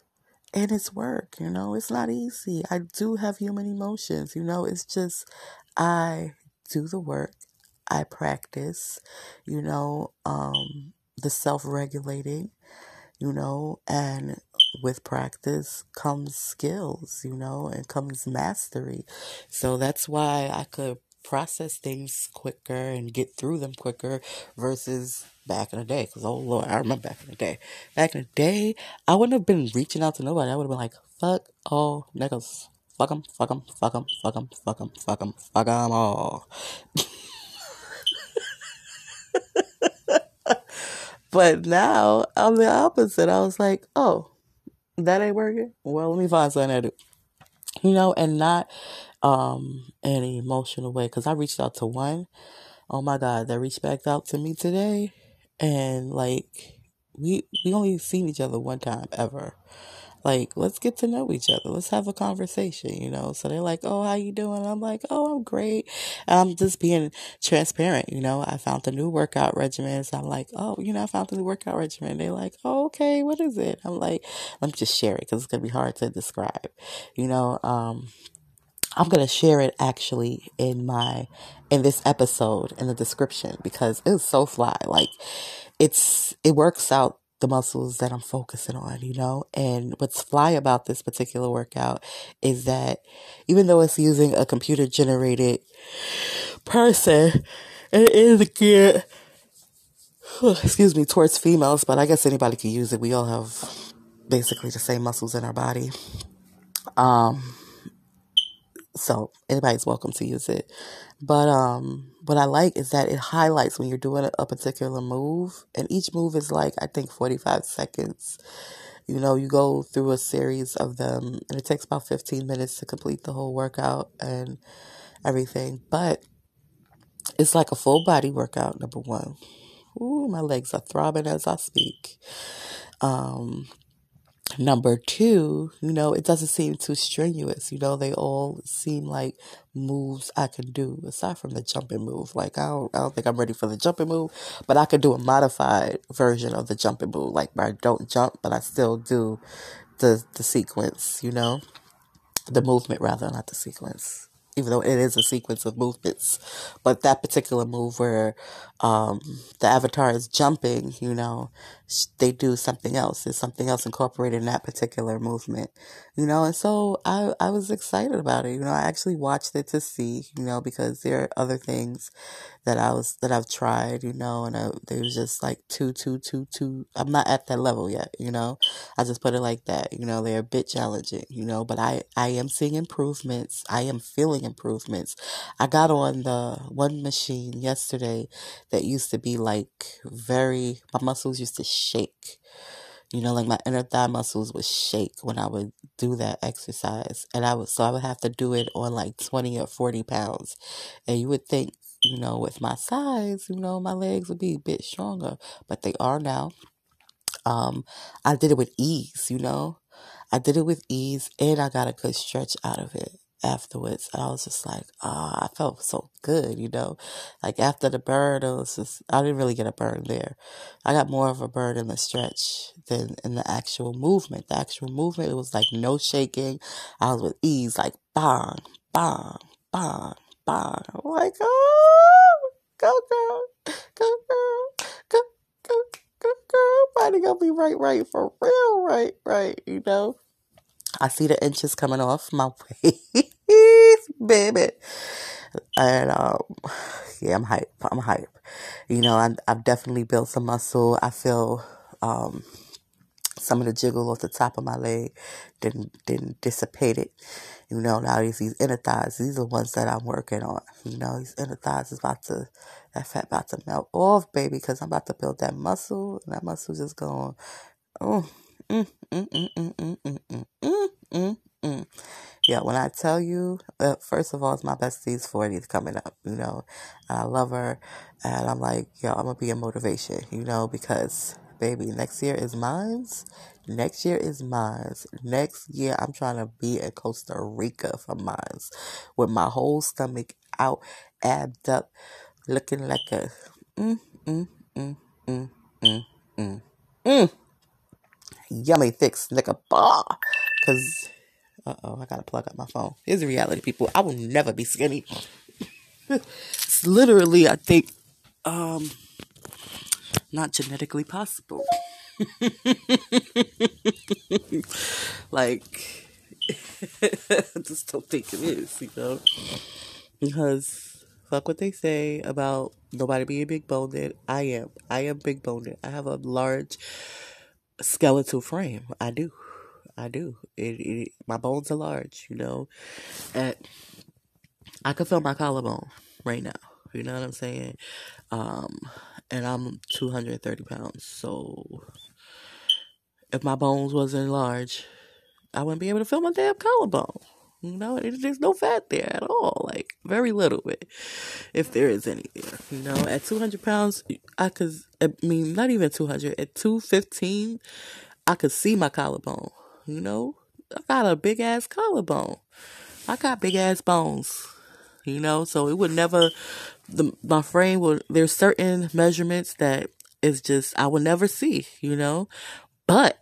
and 0.54 0.70
it's 0.72 0.92
work, 0.92 1.36
you 1.40 1.50
know, 1.50 1.74
it's 1.74 1.90
not 1.90 2.10
easy. 2.10 2.62
I 2.70 2.80
do 2.80 3.16
have 3.16 3.38
human 3.38 3.66
emotions, 3.66 4.36
you 4.36 4.44
know, 4.44 4.64
it's 4.66 4.84
just 4.84 5.30
I 5.76 6.34
do 6.70 6.88
the 6.88 7.00
work, 7.00 7.32
I 7.90 8.04
practice, 8.04 8.98
you 9.46 9.62
know, 9.62 10.12
um, 10.26 10.92
the 11.16 11.30
self 11.30 11.62
regulating, 11.64 12.50
you 13.18 13.32
know, 13.32 13.80
and 13.88 14.36
with 14.80 15.04
practice 15.04 15.84
comes 15.94 16.36
skills, 16.36 17.22
you 17.24 17.34
know, 17.34 17.66
and 17.66 17.88
comes 17.88 18.26
mastery. 18.26 19.04
So 19.48 19.76
that's 19.76 20.08
why 20.08 20.50
I 20.52 20.64
could 20.64 20.98
process 21.24 21.78
things 21.78 22.28
quicker 22.32 22.74
and 22.74 23.12
get 23.12 23.36
through 23.36 23.58
them 23.58 23.72
quicker 23.74 24.20
versus 24.56 25.26
back 25.46 25.72
in 25.72 25.78
the 25.78 25.84
day. 25.84 26.06
Because, 26.06 26.24
oh 26.24 26.36
Lord, 26.36 26.66
I 26.66 26.78
remember 26.78 27.08
back 27.08 27.18
in 27.22 27.30
the 27.30 27.36
day. 27.36 27.58
Back 27.94 28.14
in 28.14 28.22
the 28.22 28.28
day, 28.34 28.74
I 29.06 29.14
wouldn't 29.14 29.34
have 29.34 29.46
been 29.46 29.68
reaching 29.74 30.02
out 30.02 30.16
to 30.16 30.22
nobody. 30.22 30.50
I 30.50 30.56
would 30.56 30.64
have 30.64 30.70
been 30.70 30.78
like, 30.78 30.94
fuck 31.20 31.48
all 31.66 32.08
niggas. 32.16 32.68
Fuck 32.98 33.08
them, 33.08 33.22
fuck 33.36 33.48
them, 33.48 33.62
fuck 33.80 33.94
them, 33.94 34.04
fuck 34.22 34.34
them, 34.34 34.50
fuck 34.64 34.78
them, 34.78 34.92
fuck 34.98 35.18
them, 35.18 35.34
fuck 35.52 35.66
them 35.66 35.92
all. 35.92 36.46
but 41.30 41.64
now 41.64 42.26
I'm 42.36 42.56
the 42.56 42.68
opposite. 42.68 43.30
I 43.30 43.40
was 43.40 43.58
like, 43.58 43.86
oh, 43.96 44.31
that 44.98 45.20
ain't 45.22 45.34
working. 45.34 45.72
Well, 45.84 46.14
let 46.14 46.22
me 46.22 46.28
find 46.28 46.52
something 46.52 46.82
to 46.82 46.90
do. 46.90 46.94
You 47.88 47.94
know, 47.94 48.12
and 48.14 48.38
not 48.38 48.70
um 49.22 49.92
an 50.02 50.22
emotional 50.24 50.92
way. 50.92 51.08
Cause 51.08 51.26
I 51.26 51.32
reached 51.32 51.60
out 51.60 51.74
to 51.76 51.86
one. 51.86 52.26
Oh 52.90 53.02
my 53.02 53.18
God, 53.18 53.48
that 53.48 53.58
reached 53.60 53.82
back 53.82 54.06
out 54.06 54.26
to 54.26 54.38
me 54.38 54.54
today. 54.54 55.12
And 55.60 56.10
like 56.10 56.78
we 57.16 57.44
we 57.64 57.72
only 57.74 57.98
seen 57.98 58.28
each 58.28 58.40
other 58.40 58.58
one 58.58 58.78
time 58.80 59.06
ever 59.12 59.54
like 60.24 60.56
let's 60.56 60.78
get 60.78 60.96
to 60.98 61.06
know 61.06 61.30
each 61.32 61.48
other. 61.50 61.68
Let's 61.70 61.90
have 61.90 62.08
a 62.08 62.12
conversation 62.12 62.94
you 62.94 63.10
know? 63.10 63.32
So 63.32 63.48
they're 63.48 63.60
like 63.60 63.80
oh 63.82 64.02
how 64.02 64.14
you 64.14 64.32
doing? 64.32 64.64
I'm 64.66 64.80
like 64.80 65.02
oh 65.10 65.36
i'm 65.36 65.42
great. 65.42 65.88
I'm 66.28 66.56
just 66.56 66.80
being 66.80 67.12
transparent 67.42 68.12
you 68.12 68.20
know? 68.20 68.44
I 68.46 68.56
found 68.56 68.86
a 68.86 68.92
new 68.92 69.08
workout 69.08 69.56
regimen. 69.56 70.04
So 70.04 70.18
i'm 70.18 70.24
like 70.24 70.48
oh 70.54 70.76
you 70.78 70.92
know 70.92 71.02
i 71.02 71.06
found 71.06 71.32
a 71.32 71.36
new 71.36 71.44
workout 71.44 71.76
regimen. 71.76 72.18
They're 72.18 72.32
like 72.32 72.54
oh, 72.64 72.86
okay 72.86 73.22
what 73.22 73.40
is 73.40 73.58
it? 73.58 73.80
I'm 73.84 73.98
like 73.98 74.24
let 74.60 74.68
me 74.68 74.72
just 74.72 74.96
share 74.96 75.14
it 75.14 75.20
because 75.20 75.42
it's 75.42 75.50
going 75.50 75.60
to 75.60 75.68
be 75.68 75.72
hard 75.72 75.96
to 75.96 76.10
describe 76.10 76.68
you 77.16 77.26
know? 77.26 77.58
Um 77.62 78.08
I'm 78.96 79.08
going 79.08 79.24
to 79.26 79.32
share 79.32 79.60
it 79.60 79.74
actually 79.80 80.50
in 80.58 80.84
my, 80.84 81.26
in 81.70 81.82
this 81.82 82.02
episode 82.04 82.72
in 82.78 82.86
the 82.88 82.94
description 82.94 83.56
because 83.62 84.02
it's 84.04 84.24
so 84.24 84.46
fly. 84.46 84.76
Like 84.86 85.08
it's, 85.78 86.34
it 86.44 86.54
works 86.54 86.92
out 86.92 87.18
the 87.42 87.48
muscles 87.48 87.98
that 87.98 88.12
I'm 88.12 88.20
focusing 88.20 88.76
on, 88.76 89.00
you 89.02 89.12
know? 89.12 89.44
And 89.52 89.94
what's 89.98 90.22
fly 90.22 90.52
about 90.52 90.86
this 90.86 91.02
particular 91.02 91.50
workout 91.50 92.02
is 92.40 92.64
that 92.64 93.00
even 93.46 93.66
though 93.66 93.82
it's 93.82 93.98
using 93.98 94.34
a 94.34 94.46
computer 94.46 94.86
generated 94.86 95.60
person, 96.64 97.44
it 97.92 98.12
is 98.12 98.48
geared, 98.48 99.04
excuse 100.42 100.96
me, 100.96 101.04
towards 101.04 101.36
females, 101.36 101.84
but 101.84 101.98
I 101.98 102.06
guess 102.06 102.24
anybody 102.24 102.56
can 102.56 102.70
use 102.70 102.94
it. 102.94 103.00
We 103.00 103.12
all 103.12 103.26
have 103.26 103.92
basically 104.28 104.70
the 104.70 104.78
same 104.78 105.02
muscles 105.02 105.34
in 105.34 105.44
our 105.44 105.52
body. 105.52 105.90
Um, 106.96 107.42
so 108.94 109.32
anybody's 109.48 109.84
welcome 109.84 110.12
to 110.12 110.24
use 110.24 110.48
it. 110.48 110.70
But 111.20 111.48
um 111.48 112.11
what 112.24 112.38
I 112.38 112.44
like 112.44 112.76
is 112.76 112.90
that 112.90 113.08
it 113.08 113.18
highlights 113.18 113.78
when 113.78 113.88
you're 113.88 113.98
doing 113.98 114.28
a 114.38 114.46
particular 114.46 115.00
move 115.00 115.64
and 115.74 115.90
each 115.90 116.14
move 116.14 116.36
is 116.36 116.52
like 116.52 116.74
I 116.80 116.86
think 116.86 117.10
45 117.10 117.64
seconds. 117.64 118.38
You 119.08 119.18
know, 119.18 119.34
you 119.34 119.48
go 119.48 119.82
through 119.82 120.12
a 120.12 120.18
series 120.18 120.76
of 120.76 120.96
them 120.96 121.40
and 121.50 121.58
it 121.58 121.64
takes 121.64 121.84
about 121.84 122.06
15 122.06 122.46
minutes 122.46 122.76
to 122.76 122.86
complete 122.86 123.24
the 123.24 123.32
whole 123.32 123.52
workout 123.54 124.10
and 124.20 124.58
everything. 125.24 125.82
But 125.90 126.24
it's 127.38 127.54
like 127.54 127.72
a 127.72 127.76
full 127.76 128.04
body 128.04 128.30
workout, 128.30 128.80
number 128.80 129.00
one. 129.00 129.36
Ooh, 130.00 130.28
my 130.28 130.40
legs 130.40 130.72
are 130.74 130.80
throbbing 130.80 131.26
as 131.26 131.46
I 131.46 131.56
speak. 131.56 132.16
Um, 133.00 133.68
Number 134.58 134.98
two, 134.98 135.72
you 135.80 135.92
know, 135.92 136.12
it 136.12 136.24
doesn't 136.24 136.48
seem 136.48 136.74
too 136.74 136.94
strenuous. 136.94 137.72
You 137.72 137.78
know, 137.78 137.96
they 137.96 138.12
all 138.12 138.60
seem 138.64 139.04
like 139.04 139.36
moves 139.74 140.30
I 140.36 140.46
can 140.46 140.72
do 140.72 141.00
aside 141.06 141.38
from 141.38 141.52
the 141.52 141.62
jumping 141.62 142.04
move. 142.04 142.34
Like 142.34 142.58
I 142.58 142.66
don't, 142.66 142.94
I 142.94 142.98
don't 142.98 143.14
think 143.14 143.26
I'm 143.26 143.36
ready 143.38 143.54
for 143.54 143.66
the 143.66 143.78
jumping 143.78 144.08
move, 144.08 144.30
but 144.66 144.76
I 144.76 144.84
could 144.84 145.00
do 145.00 145.14
a 145.14 145.18
modified 145.18 146.00
version 146.12 146.54
of 146.54 146.68
the 146.68 146.74
jumping 146.74 147.12
move, 147.12 147.32
like 147.32 147.50
where 147.54 147.68
I 147.68 147.72
don't 147.80 148.10
jump, 148.10 148.40
but 148.42 148.52
I 148.52 148.60
still 148.60 148.98
do 148.98 149.40
the 149.98 150.22
the 150.34 150.42
sequence. 150.42 151.20
You 151.22 151.32
know, 151.32 151.60
the 152.46 152.62
movement 152.62 153.00
rather, 153.00 153.30
not 153.30 153.46
the 153.46 153.54
sequence 153.54 154.28
even 154.56 154.70
though 154.70 154.80
it 154.82 154.98
is 154.98 155.16
a 155.16 155.22
sequence 155.22 155.64
of 155.64 155.78
movements. 155.78 156.38
But 156.82 157.02
that 157.02 157.22
particular 157.22 157.64
move 157.64 157.98
where 157.98 158.34
um, 158.80 159.20
the 159.60 159.66
avatar 159.66 160.10
is 160.10 160.28
jumping, 160.28 160.94
you 161.00 161.14
know, 161.14 161.50
they 162.18 162.32
do 162.32 162.56
something 162.56 162.96
else. 162.96 163.24
There's 163.24 163.36
something 163.36 163.68
else 163.68 163.86
incorporated 163.86 164.40
in 164.40 164.46
that 164.46 164.64
particular 164.64 165.18
movement, 165.18 165.70
you 166.16 166.26
know. 166.26 166.44
And 166.44 166.54
so 166.54 167.00
I, 167.04 167.32
I 167.40 167.50
was 167.50 167.70
excited 167.70 168.18
about 168.18 168.46
it. 168.46 168.52
You 168.54 168.60
know, 168.60 168.68
I 168.70 168.80
actually 168.82 169.16
watched 169.16 169.54
it 169.54 169.68
to 169.68 169.80
see, 169.80 170.24
you 170.36 170.44
know, 170.44 170.60
because 170.60 171.02
there 171.02 171.20
are 171.20 171.30
other 171.36 171.58
things 171.58 172.10
that 172.64 172.78
I 172.78 172.92
was 172.92 173.16
that 173.22 173.32
I've 173.32 173.48
tried, 173.48 174.04
you 174.04 174.12
know, 174.12 174.44
and 174.44 174.56
I, 174.56 174.70
they 174.86 175.00
was 175.00 175.14
just 175.14 175.42
like 175.42 175.58
two, 175.68 175.92
two, 175.92 176.18
two, 176.18 176.46
two. 176.52 176.86
I'm 176.96 177.10
not 177.10 177.28
at 177.28 177.46
that 177.48 177.58
level 177.58 177.90
yet, 177.90 178.14
you 178.18 178.30
know. 178.30 178.58
I 178.96 179.04
just 179.04 179.20
put 179.20 179.34
it 179.34 179.40
like 179.40 179.64
that, 179.66 179.92
you 179.92 180.06
know. 180.06 180.22
They're 180.22 180.40
a 180.40 180.42
bit 180.44 180.68
challenging, 180.68 181.24
you 181.28 181.44
know, 181.44 181.64
but 181.64 181.78
I 181.78 182.02
I 182.16 182.28
am 182.28 182.48
seeing 182.48 182.74
improvements. 182.74 183.64
I 183.68 183.82
am 183.82 183.98
feeling 184.00 184.44
improvements. 184.44 185.16
I 185.58 185.66
got 185.66 185.90
on 185.90 186.22
the 186.22 186.58
one 186.68 187.02
machine 187.02 187.60
yesterday 187.60 188.28
that 188.70 188.84
used 188.84 189.10
to 189.10 189.18
be 189.18 189.36
like 189.36 189.98
very. 190.04 190.80
My 190.92 191.00
muscles 191.02 191.40
used 191.40 191.56
to 191.56 191.64
shake 191.64 192.38
you 193.12 193.20
know, 193.20 193.34
like 193.34 193.46
my 193.46 193.58
inner 193.66 193.82
thigh 193.82 194.06
muscles 194.06 194.52
would 194.54 194.64
shake 194.64 195.14
when 195.22 195.38
I 195.38 195.46
would 195.46 195.72
do 195.98 196.16
that 196.16 196.38
exercise. 196.42 197.26
And 197.34 197.44
I 197.44 197.54
would, 197.54 197.68
so 197.68 197.84
I 197.84 197.90
would 197.90 198.02
have 198.02 198.18
to 198.22 198.28
do 198.30 198.54
it 198.54 198.68
on 198.74 198.92
like 198.92 199.16
20 199.18 199.60
or 199.60 199.66
40 199.66 200.02
pounds. 200.02 200.56
And 201.06 201.20
you 201.20 201.28
would 201.28 201.46
think, 201.46 201.74
you 202.02 202.18
know, 202.18 202.38
with 202.38 202.60
my 202.60 202.74
size, 202.74 203.46
you 203.48 203.56
know, 203.56 203.80
my 203.80 203.92
legs 203.92 204.28
would 204.28 204.38
be 204.38 204.54
a 204.54 204.58
bit 204.58 204.82
stronger, 204.84 205.36
but 205.68 205.82
they 205.82 205.94
are 206.00 206.18
now. 206.18 206.52
Um, 207.44 207.84
I 208.24 208.36
did 208.36 208.50
it 208.50 208.56
with 208.56 208.72
ease, 208.78 209.28
you 209.30 209.38
know, 209.38 209.78
I 210.30 210.38
did 210.38 210.56
it 210.56 210.66
with 210.66 210.84
ease 210.88 211.30
and 211.38 211.60
I 211.60 211.68
got 211.68 211.88
a 211.88 211.92
good 211.92 212.14
stretch 212.14 212.56
out 212.64 212.78
of 212.78 212.94
it 212.94 213.18
afterwards. 213.44 214.08
And 214.12 214.22
I 214.22 214.26
was 214.28 214.44
just 214.44 214.64
like, 214.64 214.84
ah, 215.02 215.38
oh, 215.40 215.44
I 215.44 215.48
felt 215.56 215.82
so 215.82 216.10
good, 216.22 216.58
you 216.58 216.68
know. 216.72 216.96
Like 217.42 217.58
after 217.58 217.88
the 217.88 217.98
burn, 217.98 218.42
it 218.42 218.54
was 218.54 218.76
just, 218.76 219.02
I 219.10 219.20
didn't 219.20 219.36
really 219.36 219.54
get 219.54 219.66
a 219.66 219.72
burn 219.72 220.04
there. 220.06 220.36
I 220.84 220.92
got 220.92 221.10
more 221.10 221.28
of 221.28 221.40
a 221.40 221.48
burn 221.48 221.76
in 221.76 221.88
the 221.88 221.96
stretch 221.96 222.72
than 222.88 223.16
in 223.24 223.34
the 223.34 223.50
actual 223.50 223.92
movement. 223.92 224.48
The 224.48 224.58
actual 224.58 224.88
movement, 224.88 225.30
it 225.30 225.34
was 225.34 225.54
like 225.54 225.66
no 225.72 225.98
shaking. 225.98 226.60
I 227.00 227.12
was 227.12 227.22
with 227.22 227.34
ease, 227.42 227.76
like 227.78 227.94
bang, 228.14 228.56
bang, 228.92 229.36
bang, 229.72 230.14
bang. 230.46 230.82
I'm 230.94 231.10
like, 231.10 231.34
oh, 231.40 232.50
go 232.78 232.92
girl, 233.10 233.74
go 233.94 234.06
girl, 234.28 234.88
go, 235.08 235.18
go, 235.68 235.74
go 236.20 236.30
girl. 236.48 236.86
Body 236.96 237.20
gonna 237.20 237.38
be 237.38 237.50
right, 237.50 237.78
right, 237.78 238.06
for 238.06 238.32
real, 238.40 238.82
right, 238.84 239.14
right, 239.26 239.60
you 239.66 239.82
know. 239.86 240.16
I 241.00 241.08
see 241.08 241.26
the 241.26 241.42
inches 241.44 241.74
coming 241.74 242.00
off 242.00 242.32
my 242.32 242.50
waist, 242.84 244.12
baby. 244.24 244.70
And 245.76 246.10
um, 246.10 246.40
yeah, 247.20 247.34
I'm 247.34 247.44
hype. 247.44 247.72
I'm 247.90 247.98
hype. 247.98 248.38
You 248.88 249.00
know, 249.00 249.14
I, 249.16 249.30
I've 249.48 249.64
definitely 249.64 250.04
built 250.04 250.28
some 250.28 250.46
muscle. 250.46 250.98
I 251.02 251.10
feel 251.10 251.64
um, 252.02 252.44
some 253.38 253.60
of 253.60 253.66
the 253.66 253.72
jiggle 253.72 254.10
off 254.10 254.18
the 254.20 254.28
top 254.28 254.58
of 254.58 254.64
my 254.64 254.76
leg 254.76 255.12
didn't 255.60 255.92
didn't 256.06 256.40
dissipate 256.40 256.98
it. 256.98 257.12
You 257.70 257.80
know, 257.80 258.00
now 258.00 258.20
these, 258.20 258.38
these 258.38 258.54
inner 258.60 258.76
thighs, 258.76 259.16
these 259.18 259.38
are 259.38 259.46
ones 259.46 259.72
that 259.72 259.88
I'm 259.88 260.04
working 260.04 260.42
on. 260.42 260.60
You 260.84 260.98
know, 260.98 261.18
these 261.18 261.34
inner 261.38 261.56
thighs 261.56 261.90
is 261.92 261.98
about 262.00 262.22
to, 262.24 262.48
that 262.94 263.06
fat 263.06 263.24
about 263.24 263.48
to 263.48 263.58
melt 263.66 263.88
off, 263.92 264.30
baby, 264.32 264.56
because 264.58 264.82
I'm 264.82 264.88
about 264.88 265.06
to 265.06 265.14
build 265.14 265.38
that 265.40 265.54
muscle, 265.54 266.20
and 266.26 266.34
that 266.34 266.42
muscle 266.42 266.74
just 266.74 266.96
going, 266.96 267.34
oh, 268.00 268.28
Mm, 268.70 268.86
mm, 269.12 271.36
mm, 271.62 271.86
yeah, 272.48 272.60
when 272.60 272.76
I 272.76 272.88
tell 272.88 273.20
you, 273.20 273.58
uh, 273.80 273.96
first 274.00 274.34
of 274.34 274.42
all, 274.42 274.54
it's 274.54 274.64
my 274.64 274.74
bestie's 274.74 275.26
40th 275.26 275.68
coming 275.68 275.96
up, 275.96 276.16
you 276.24 276.36
know. 276.36 276.64
I 277.08 277.24
love 277.24 277.50
her, 277.50 277.78
and 278.24 278.48
I'm 278.48 278.60
like, 278.60 278.88
yo, 279.02 279.12
I'm 279.12 279.24
gonna 279.26 279.34
be 279.36 279.50
a 279.50 279.56
motivation, 279.56 280.20
you 280.30 280.44
know, 280.44 280.68
because, 280.68 281.36
baby, 281.62 281.86
next 281.92 282.20
year 282.24 282.34
is 282.34 282.56
mine's. 282.56 283.24
Next 283.68 284.04
year 284.04 284.16
is 284.16 284.42
mine's. 284.42 285.06
Next 285.22 285.70
year, 285.70 285.94
I'm 286.00 286.12
trying 286.12 286.36
to 286.38 286.50
be 286.60 286.80
in 286.80 286.90
Costa 286.90 287.34
Rica 287.38 287.96
for 287.98 288.16
mine's 288.16 288.68
with 289.16 289.30
my 289.30 289.46
whole 289.46 289.80
stomach 289.80 290.34
out, 290.58 290.80
abbed 291.22 291.68
up, 291.68 291.92
looking 292.48 292.88
like 292.88 293.06
a 293.12 293.30
mm, 293.78 293.96
mm, 294.26 294.48
mm, 294.76 294.96
mm, 295.28 295.50
mm, 295.84 296.02
mm, 296.36 296.62
mm 297.06 297.30
yummy 298.50 298.90
thick 298.90 299.16
snicker 299.16 299.56
bar. 299.70 300.04
Cause 300.66 301.10
uh 301.64 301.74
oh, 301.84 302.00
I 302.02 302.06
gotta 302.06 302.24
plug 302.24 302.48
up 302.48 302.58
my 302.58 302.66
phone. 302.66 302.94
Here's 303.06 303.20
the 303.20 303.28
reality, 303.28 303.60
people. 303.60 303.88
I 303.94 304.00
will 304.00 304.14
never 304.14 304.52
be 304.52 304.64
skinny. 304.64 305.04
it's 306.08 306.84
literally, 306.98 307.48
I 307.48 307.54
think, 307.54 307.92
um, 308.44 308.90
not 310.32 310.52
genetically 310.52 311.04
possible. 311.04 311.64
like, 315.30 316.08
I 317.00 317.60
just 317.62 317.92
don't 317.92 318.06
think 318.08 318.32
it 318.32 318.40
is, 318.40 318.80
you 318.80 318.90
know, 318.96 319.20
because 320.20 321.04
fuck 321.28 321.48
what 321.48 321.58
they 321.58 321.70
say 321.70 322.20
about 322.20 322.72
nobody 322.92 323.24
being 323.24 323.46
big 323.46 323.66
boned. 323.66 324.14
I 324.28 324.42
am. 324.42 324.70
I 324.90 325.00
am 325.00 325.18
big 325.18 325.42
boned. 325.42 325.74
I 325.82 325.90
have 325.90 326.06
a 326.06 326.16
large 326.16 326.78
skeletal 327.80 328.40
frame. 328.40 328.86
I 329.00 329.10
do. 329.10 329.32
I 329.96 330.08
do. 330.08 330.36
It, 330.56 330.80
it 330.80 331.08
my 331.26 331.36
bones 331.36 331.70
are 331.70 331.76
large, 331.76 332.26
you 332.30 332.36
know. 332.36 332.68
And 333.34 333.56
I 334.84 334.92
can 334.92 335.06
feel 335.06 335.20
my 335.20 335.34
collarbone 335.34 335.88
right 336.24 336.42
now. 336.42 336.52
You 336.92 337.02
know 337.02 337.14
what 337.14 337.22
I'm 337.22 337.32
saying? 337.32 337.76
Um, 338.30 338.78
and 339.32 339.46
I'm 339.46 339.80
230 339.88 340.64
pounds. 340.64 341.04
So 341.04 341.64
if 343.32 343.42
my 343.42 343.56
bones 343.56 343.92
wasn't 343.92 344.30
large, 344.30 344.84
I 345.54 345.62
wouldn't 345.62 345.80
be 345.80 345.88
able 345.88 346.00
to 346.00 346.04
feel 346.04 346.20
my 346.20 346.30
damn 346.30 346.54
collarbone. 346.54 347.18
You 347.62 347.76
know, 347.76 347.98
there's 347.98 348.40
no 348.40 348.52
fat 348.52 348.90
there 348.90 349.08
at 349.14 349.22
all. 349.22 349.68
Like 349.72 349.94
very 350.04 350.32
little 350.32 350.60
bit, 350.64 350.84
if 351.54 351.72
there 351.72 351.88
is 351.88 352.06
any 352.06 352.24
there. 352.34 352.58
You 352.70 352.78
know, 352.80 352.96
at 353.06 353.24
200 353.24 353.62
pounds, 353.62 354.04
I 354.36 354.48
could. 354.48 354.72
I 355.00 355.12
mean, 355.22 355.54
not 355.54 355.70
even 355.70 355.88
200. 355.88 356.38
At 356.38 356.54
215, 356.54 357.60
I 358.26 358.34
could 358.34 358.52
see 358.52 358.76
my 358.76 358.88
collarbone. 358.88 359.50
You 359.86 360.00
know, 360.00 360.36
I 360.76 360.80
got 360.88 361.10
a 361.10 361.16
big 361.16 361.40
ass 361.40 361.66
collarbone. 361.68 362.36
I 363.08 363.16
got 363.16 363.40
big 363.40 363.54
ass 363.54 363.80
bones. 363.80 364.46
You 365.04 365.20
know, 365.20 365.44
so 365.44 365.68
it 365.68 365.78
would 365.78 365.92
never. 365.92 366.30
The 366.92 367.12
my 367.22 367.42
frame 367.42 367.80
will, 367.80 368.00
There's 368.08 368.34
certain 368.34 368.90
measurements 368.92 369.54
that 369.54 369.90
is 370.22 370.40
just 370.40 370.78
I 370.78 370.86
will 370.86 371.00
never 371.00 371.26
see. 371.26 371.66
You 371.80 371.96
know, 371.96 372.28
but 372.86 373.18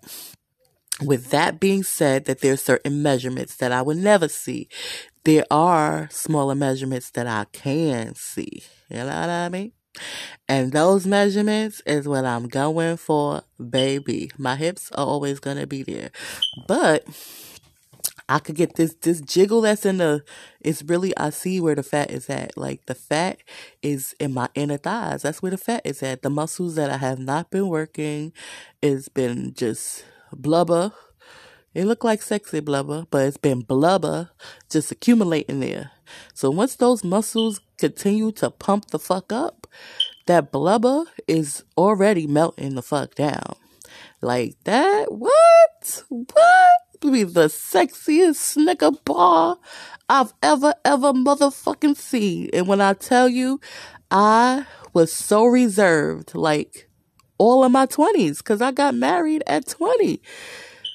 with 1.02 1.30
that 1.30 1.60
being 1.60 1.82
said, 1.82 2.26
that 2.26 2.40
there's 2.40 2.62
certain 2.62 3.02
measurements 3.02 3.56
that 3.56 3.72
I 3.72 3.82
will 3.82 3.96
never 3.96 4.28
see. 4.28 4.68
There 5.24 5.44
are 5.50 6.08
smaller 6.10 6.54
measurements 6.54 7.10
that 7.12 7.26
I 7.26 7.46
can 7.52 8.14
see. 8.14 8.62
You 8.88 8.98
know 8.98 9.06
what 9.06 9.30
I 9.30 9.48
mean? 9.48 9.72
And 10.48 10.72
those 10.72 11.06
measurements 11.06 11.80
is 11.86 12.06
what 12.06 12.24
I'm 12.24 12.48
going 12.48 12.96
for, 12.96 13.42
baby. 13.68 14.30
My 14.38 14.56
hips 14.56 14.90
are 14.92 15.06
always 15.06 15.40
gonna 15.40 15.66
be 15.66 15.82
there. 15.82 16.10
But 16.66 17.04
I 18.30 18.38
could 18.38 18.54
get 18.54 18.76
this 18.76 18.94
this 18.94 19.20
jiggle 19.20 19.60
that's 19.60 19.84
in 19.84 19.96
the 19.98 20.22
it's 20.60 20.84
really 20.84 21.16
I 21.16 21.30
see 21.30 21.60
where 21.60 21.74
the 21.74 21.82
fat 21.82 22.12
is 22.12 22.30
at. 22.30 22.56
Like 22.56 22.86
the 22.86 22.94
fat 22.94 23.38
is 23.82 24.14
in 24.20 24.32
my 24.32 24.48
inner 24.54 24.76
thighs. 24.76 25.22
That's 25.22 25.42
where 25.42 25.50
the 25.50 25.58
fat 25.58 25.82
is 25.84 26.00
at. 26.00 26.22
The 26.22 26.30
muscles 26.30 26.76
that 26.76 26.90
I 26.90 26.98
have 26.98 27.18
not 27.18 27.50
been 27.50 27.66
working 27.66 28.32
is 28.80 29.08
been 29.08 29.52
just 29.52 30.04
blubber. 30.32 30.92
It 31.74 31.86
looked 31.86 32.04
like 32.04 32.22
sexy 32.22 32.60
blubber, 32.60 33.04
but 33.10 33.26
it's 33.26 33.36
been 33.36 33.62
blubber 33.62 34.30
just 34.70 34.92
accumulating 34.92 35.58
there. 35.58 35.90
So 36.32 36.50
once 36.50 36.76
those 36.76 37.02
muscles 37.02 37.60
continue 37.78 38.30
to 38.32 38.50
pump 38.50 38.92
the 38.92 39.00
fuck 39.00 39.32
up, 39.32 39.66
that 40.26 40.52
blubber 40.52 41.04
is 41.26 41.64
already 41.76 42.28
melting 42.28 42.76
the 42.76 42.82
fuck 42.82 43.16
down. 43.16 43.56
Like 44.20 44.54
that? 44.64 45.10
What? 45.10 46.04
What? 46.08 46.79
Be 47.00 47.24
the 47.24 47.46
sexiest 47.46 48.36
snicker 48.36 48.90
bar 49.04 49.58
I've 50.08 50.34
ever, 50.42 50.74
ever 50.84 51.12
motherfucking 51.12 51.96
seen. 51.96 52.50
And 52.52 52.66
when 52.66 52.80
I 52.80 52.92
tell 52.92 53.28
you, 53.28 53.60
I 54.10 54.66
was 54.92 55.12
so 55.12 55.44
reserved. 55.44 56.34
Like, 56.34 56.90
all 57.40 57.64
of 57.64 57.72
my 57.72 57.86
20s 57.86 58.38
because 58.38 58.60
I 58.60 58.70
got 58.70 58.94
married 58.94 59.42
at 59.46 59.66
20. 59.66 60.20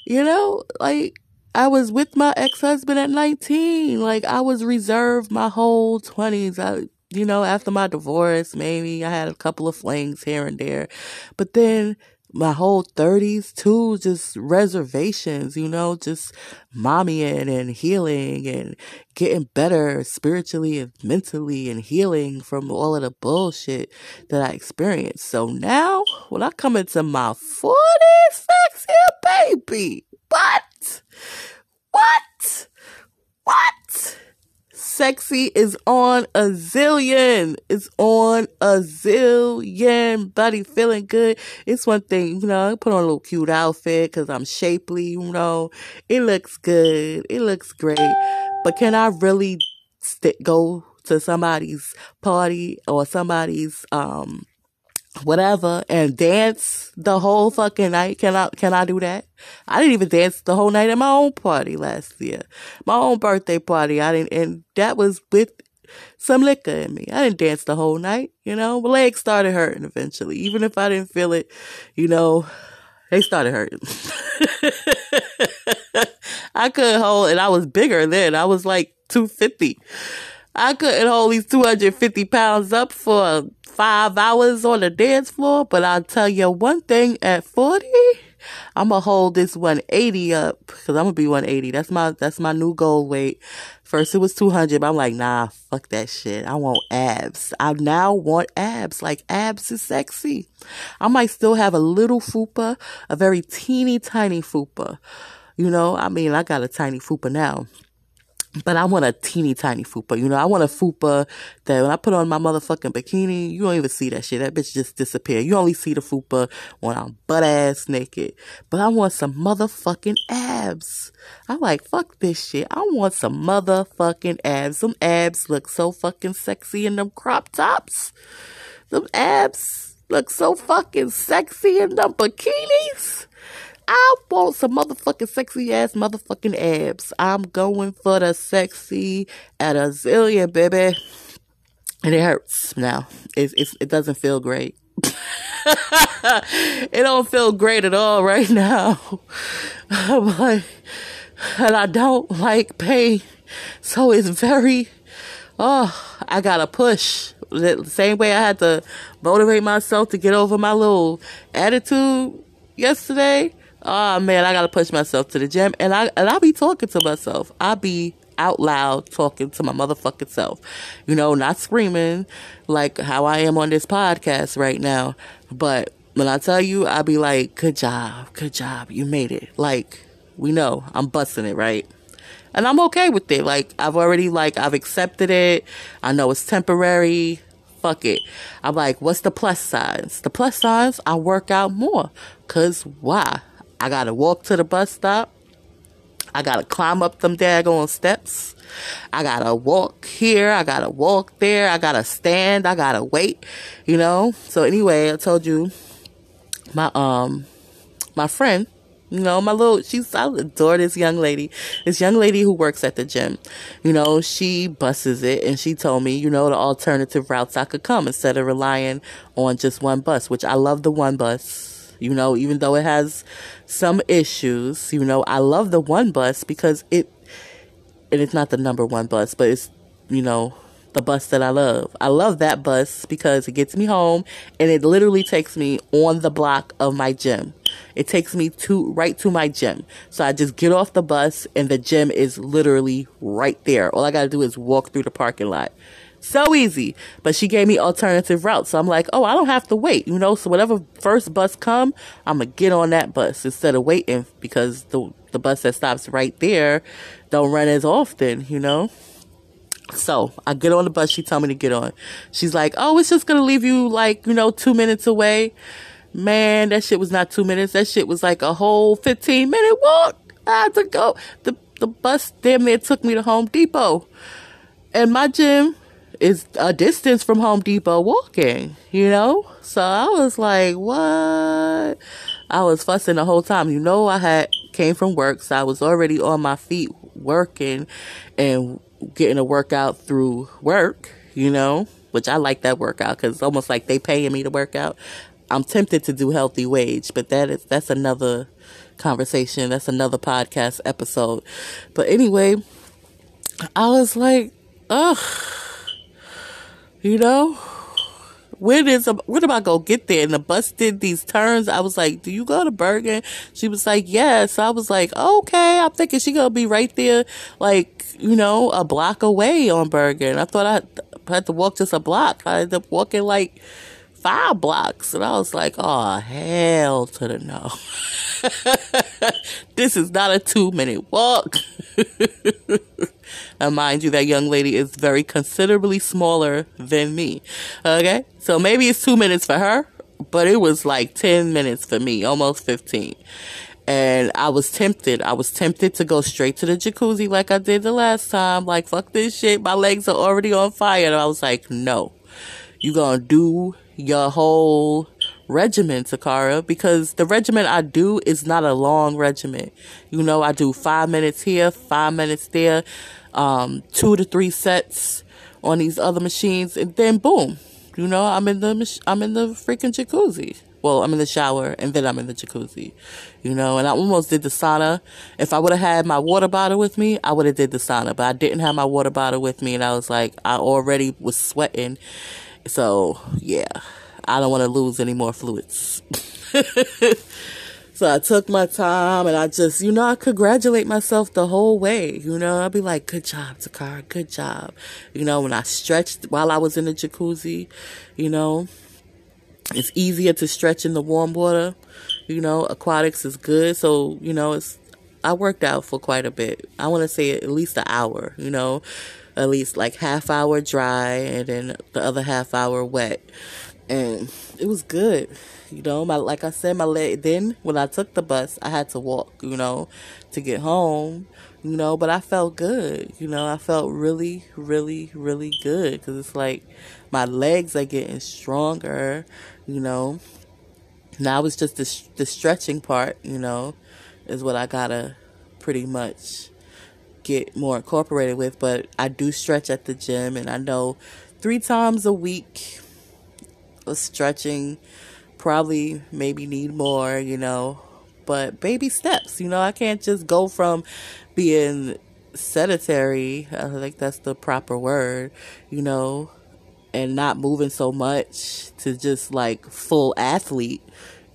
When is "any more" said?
385.00-385.34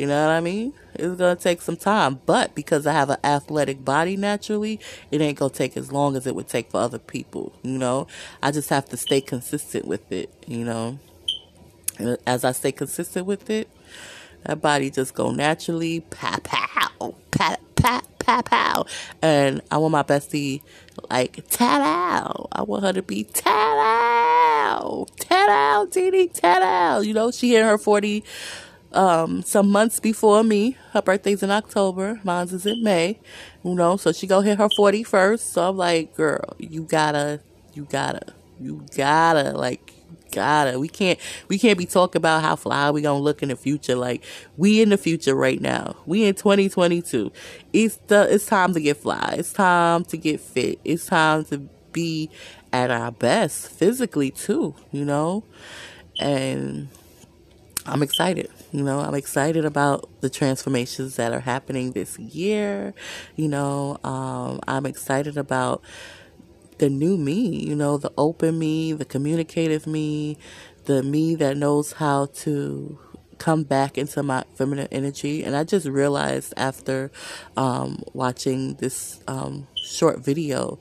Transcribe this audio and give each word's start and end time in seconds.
You 0.00 0.06
know 0.06 0.26
what 0.26 0.32
I 0.32 0.40
mean? 0.40 0.72
It's 0.94 1.16
gonna 1.16 1.36
take 1.36 1.60
some 1.60 1.76
time, 1.76 2.20
but 2.24 2.54
because 2.54 2.86
I 2.86 2.92
have 2.94 3.10
an 3.10 3.18
athletic 3.22 3.84
body 3.84 4.16
naturally, 4.16 4.80
it 5.10 5.20
ain't 5.20 5.38
gonna 5.38 5.52
take 5.52 5.76
as 5.76 5.92
long 5.92 6.16
as 6.16 6.26
it 6.26 6.34
would 6.34 6.48
take 6.48 6.70
for 6.70 6.80
other 6.80 6.98
people. 6.98 7.52
You 7.62 7.76
know, 7.76 8.06
I 8.42 8.50
just 8.50 8.70
have 8.70 8.86
to 8.86 8.96
stay 8.96 9.20
consistent 9.20 9.84
with 9.84 10.10
it. 10.10 10.32
You 10.46 10.64
know 10.64 10.98
as 12.26 12.44
I 12.44 12.52
stay 12.52 12.72
consistent 12.72 13.26
with 13.26 13.50
it, 13.50 13.68
that 14.44 14.60
body 14.60 14.90
just 14.90 15.14
go 15.14 15.30
naturally, 15.30 16.00
pow, 16.00 16.38
pow, 16.42 17.14
pow, 17.30 17.56
pow, 17.76 18.00
pow, 18.18 18.40
pow. 18.42 18.86
And 19.20 19.60
I 19.70 19.78
want 19.78 19.92
my 19.92 20.02
bestie, 20.02 20.62
like, 21.10 21.44
tat 21.50 21.80
out. 21.82 22.48
I 22.52 22.62
want 22.62 22.84
her 22.84 22.92
to 22.94 23.02
be 23.02 23.24
tat 23.24 23.44
out, 23.46 25.08
tat 25.18 25.48
out, 25.48 25.92
Dee 25.92 26.28
tat 26.28 26.62
out. 26.62 27.06
You 27.06 27.12
know, 27.12 27.30
she 27.30 27.54
in 27.56 27.64
her 27.64 27.76
40, 27.76 28.24
um, 28.92 29.42
some 29.42 29.70
months 29.70 30.00
before 30.00 30.42
me. 30.42 30.76
Her 30.92 31.02
birthday's 31.02 31.42
in 31.42 31.50
October. 31.50 32.20
Mine's 32.24 32.52
is 32.52 32.66
in 32.66 32.82
May. 32.82 33.18
You 33.64 33.74
know, 33.74 33.96
so 33.96 34.12
she 34.12 34.26
go 34.26 34.40
hit 34.40 34.58
her 34.58 34.68
41st. 34.68 35.40
So 35.40 35.68
I'm 35.68 35.76
like, 35.76 36.14
girl, 36.14 36.54
you 36.58 36.82
gotta, 36.82 37.40
you 37.74 37.86
gotta, 37.90 38.34
you 38.60 38.84
gotta, 38.96 39.52
like, 39.52 39.92
gotta. 40.30 40.78
We 40.78 40.88
can't 40.88 41.18
we 41.48 41.58
can't 41.58 41.78
be 41.78 41.86
talking 41.86 42.20
about 42.20 42.42
how 42.42 42.56
fly 42.56 42.90
we 42.90 43.02
gonna 43.02 43.20
look 43.20 43.42
in 43.42 43.48
the 43.48 43.56
future. 43.56 43.96
Like 43.96 44.24
we 44.56 44.80
in 44.80 44.90
the 44.90 44.98
future 44.98 45.34
right 45.34 45.60
now. 45.60 45.96
We 46.06 46.24
in 46.24 46.34
2022. 46.34 47.32
It's 47.72 47.96
the 48.06 48.32
it's 48.32 48.46
time 48.46 48.74
to 48.74 48.80
get 48.80 48.96
fly. 48.96 49.34
It's 49.38 49.52
time 49.52 50.04
to 50.06 50.16
get 50.16 50.40
fit. 50.40 50.80
It's 50.84 51.06
time 51.06 51.44
to 51.46 51.68
be 51.92 52.30
at 52.72 52.90
our 52.90 53.10
best 53.10 53.70
physically 53.70 54.30
too. 54.30 54.74
You 54.92 55.04
know, 55.04 55.44
and 56.18 56.88
I'm 57.86 58.02
excited. 58.02 58.50
You 58.72 58.82
know, 58.82 59.00
I'm 59.00 59.14
excited 59.14 59.64
about 59.64 60.08
the 60.20 60.30
transformations 60.30 61.16
that 61.16 61.32
are 61.32 61.40
happening 61.40 61.92
this 61.92 62.18
year. 62.18 62.94
You 63.36 63.48
know, 63.48 63.98
um, 64.04 64.60
I'm 64.68 64.86
excited 64.86 65.36
about 65.36 65.82
the 66.78 66.90
new 66.90 67.16
me, 67.16 67.48
you 67.48 67.74
know, 67.74 67.98
the 67.98 68.12
open 68.16 68.58
me, 68.58 68.92
the 68.92 69.04
communicative 69.04 69.86
me, 69.86 70.38
the 70.86 71.02
me 71.02 71.34
that 71.36 71.56
knows 71.56 71.92
how 71.92 72.26
to 72.26 72.98
come 73.38 73.64
back 73.64 73.98
into 73.98 74.22
my 74.22 74.44
feminine 74.54 74.88
energy. 74.92 75.42
And 75.42 75.56
I 75.56 75.64
just 75.64 75.86
realized 75.86 76.54
after 76.56 77.10
um, 77.56 78.02
watching 78.12 78.74
this 78.74 79.20
um, 79.26 79.66
short 79.74 80.20
video 80.20 80.78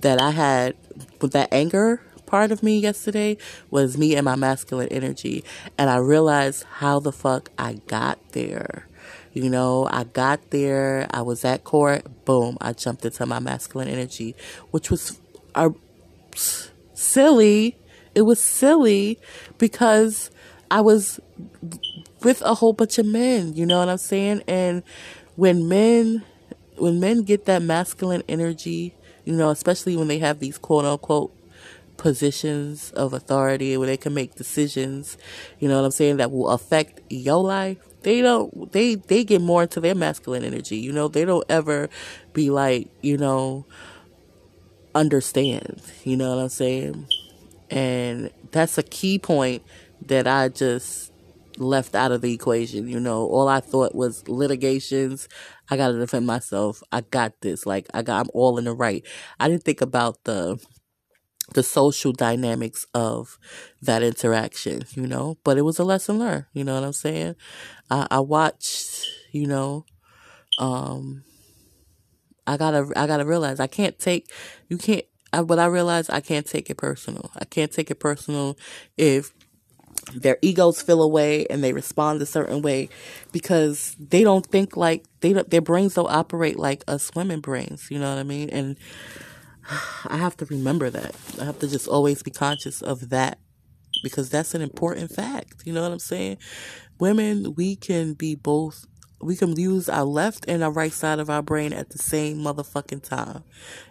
that 0.00 0.20
I 0.20 0.30
had 0.30 0.76
with 1.20 1.32
that 1.32 1.48
anger 1.52 2.00
part 2.26 2.50
of 2.52 2.62
me 2.62 2.78
yesterday 2.78 3.36
was 3.70 3.96
me 3.96 4.16
and 4.16 4.24
my 4.24 4.36
masculine 4.36 4.88
energy. 4.88 5.44
And 5.78 5.88
I 5.88 5.96
realized 5.96 6.64
how 6.64 7.00
the 7.00 7.12
fuck 7.12 7.50
I 7.58 7.74
got 7.86 8.18
there. 8.32 8.86
You 9.32 9.50
know, 9.50 9.86
I 9.90 10.04
got 10.04 10.50
there, 10.50 11.06
I 11.10 11.20
was 11.20 11.44
at 11.44 11.62
court, 11.62 12.24
boom, 12.24 12.56
I 12.60 12.72
jumped 12.72 13.04
into 13.04 13.26
my 13.26 13.38
masculine 13.38 13.88
energy, 13.88 14.34
which 14.70 14.90
was 14.90 15.20
uh, 15.54 15.70
silly. 16.94 17.76
It 18.14 18.22
was 18.22 18.40
silly 18.42 19.18
because 19.58 20.30
I 20.70 20.80
was 20.80 21.20
with 22.22 22.40
a 22.42 22.54
whole 22.54 22.72
bunch 22.72 22.98
of 22.98 23.04
men, 23.04 23.54
you 23.54 23.66
know 23.66 23.78
what 23.78 23.90
I'm 23.90 23.98
saying? 23.98 24.42
And 24.48 24.82
when 25.36 25.68
men 25.68 26.24
when 26.78 27.00
men 27.00 27.22
get 27.22 27.46
that 27.46 27.62
masculine 27.62 28.22
energy, 28.28 28.94
you 29.24 29.34
know, 29.34 29.50
especially 29.50 29.96
when 29.96 30.08
they 30.08 30.18
have 30.18 30.38
these 30.38 30.58
quote 30.58 30.84
unquote 30.84 31.32
positions 31.96 32.90
of 32.92 33.12
authority 33.12 33.76
where 33.76 33.86
they 33.86 33.96
can 33.96 34.14
make 34.14 34.34
decisions, 34.34 35.16
you 35.58 35.68
know 35.68 35.76
what 35.76 35.84
I'm 35.84 35.90
saying, 35.90 36.18
that 36.18 36.30
will 36.30 36.50
affect 36.50 37.00
your 37.10 37.42
life, 37.42 37.78
they 38.06 38.22
don't 38.22 38.72
they 38.72 38.94
they 38.94 39.24
get 39.24 39.40
more 39.40 39.64
into 39.64 39.80
their 39.80 39.94
masculine 39.96 40.44
energy 40.44 40.76
you 40.76 40.92
know? 40.92 41.08
They 41.08 41.24
don't 41.24 41.44
ever 41.48 41.90
be 42.32 42.50
like 42.50 42.88
you 43.02 43.18
know 43.18 43.66
understand 44.94 45.82
you 46.04 46.16
know 46.16 46.34
what 46.36 46.42
i'm 46.42 46.48
saying? 46.48 47.08
And 47.68 48.30
that's 48.52 48.78
a 48.78 48.84
key 48.84 49.18
point 49.18 49.64
that 50.02 50.28
i 50.28 50.48
just 50.48 51.10
left 51.58 51.96
out 51.96 52.12
of 52.12 52.20
the 52.20 52.32
equation 52.32 52.86
you 52.86 53.00
know? 53.00 53.26
All 53.26 53.48
i 53.48 53.58
thought 53.58 53.92
was 53.92 54.26
litigations. 54.28 55.28
I 55.68 55.76
gotta 55.76 55.98
defend 55.98 56.28
myself. 56.28 56.84
I 56.92 57.00
got 57.00 57.40
this. 57.40 57.66
Like 57.66 57.88
i 57.92 58.02
got 58.02 58.20
i'm 58.20 58.30
all 58.34 58.56
in 58.56 58.66
the 58.66 58.72
right. 58.72 59.04
I 59.40 59.48
didn't 59.48 59.64
think 59.64 59.80
about 59.80 60.22
the 60.22 60.64
the 61.54 61.62
social 61.62 62.12
dynamics 62.12 62.86
of 62.94 63.38
that 63.82 64.02
interaction, 64.02 64.82
you 64.90 65.06
know. 65.06 65.38
But 65.44 65.58
it 65.58 65.62
was 65.62 65.78
a 65.78 65.84
lesson 65.84 66.18
learned, 66.18 66.46
you 66.52 66.64
know 66.64 66.74
what 66.74 66.84
I'm 66.84 66.92
saying? 66.92 67.36
I, 67.90 68.06
I 68.10 68.20
watched, 68.20 69.06
you 69.32 69.46
know, 69.46 69.84
um, 70.58 71.24
I 72.46 72.56
gotta, 72.56 72.90
I 72.96 73.06
gotta 73.06 73.24
realize 73.24 73.60
I 73.60 73.66
can't 73.66 73.98
take, 73.98 74.30
you 74.68 74.78
can't, 74.78 75.04
I, 75.32 75.42
but 75.42 75.58
I 75.58 75.66
realize 75.66 76.08
I 76.08 76.20
can't 76.20 76.46
take 76.46 76.70
it 76.70 76.76
personal. 76.76 77.30
I 77.36 77.44
can't 77.44 77.72
take 77.72 77.90
it 77.90 77.96
personal 77.96 78.56
if 78.96 79.32
their 80.14 80.38
egos 80.40 80.80
feel 80.80 81.02
away 81.02 81.46
and 81.46 81.64
they 81.64 81.72
respond 81.72 82.22
a 82.22 82.26
certain 82.26 82.62
way 82.62 82.88
because 83.32 83.96
they 83.98 84.22
don't 84.22 84.46
think 84.46 84.76
like 84.76 85.04
they 85.20 85.32
don't, 85.32 85.50
their 85.50 85.60
brains 85.60 85.94
don't 85.94 86.10
operate 86.10 86.58
like 86.58 86.84
us 86.86 87.10
women 87.14 87.40
brains. 87.40 87.88
You 87.90 87.98
know 87.98 88.08
what 88.08 88.20
I 88.20 88.22
mean? 88.22 88.48
And 88.50 88.76
I 90.06 90.16
have 90.16 90.36
to 90.38 90.46
remember 90.46 90.90
that. 90.90 91.14
I 91.40 91.44
have 91.44 91.58
to 91.60 91.68
just 91.68 91.88
always 91.88 92.22
be 92.22 92.30
conscious 92.30 92.82
of 92.82 93.10
that 93.10 93.38
because 94.02 94.30
that's 94.30 94.54
an 94.54 94.62
important 94.62 95.10
fact. 95.10 95.62
You 95.64 95.72
know 95.72 95.82
what 95.82 95.92
I'm 95.92 95.98
saying? 95.98 96.38
Women, 96.98 97.54
we 97.54 97.76
can 97.76 98.14
be 98.14 98.34
both 98.34 98.86
we 99.20 99.34
can 99.34 99.58
use 99.58 99.88
our 99.88 100.04
left 100.04 100.44
and 100.46 100.62
our 100.62 100.70
right 100.70 100.92
side 100.92 101.18
of 101.18 101.30
our 101.30 101.42
brain 101.42 101.72
at 101.72 101.90
the 101.90 101.98
same 101.98 102.38
motherfucking 102.38 103.02
time. 103.02 103.44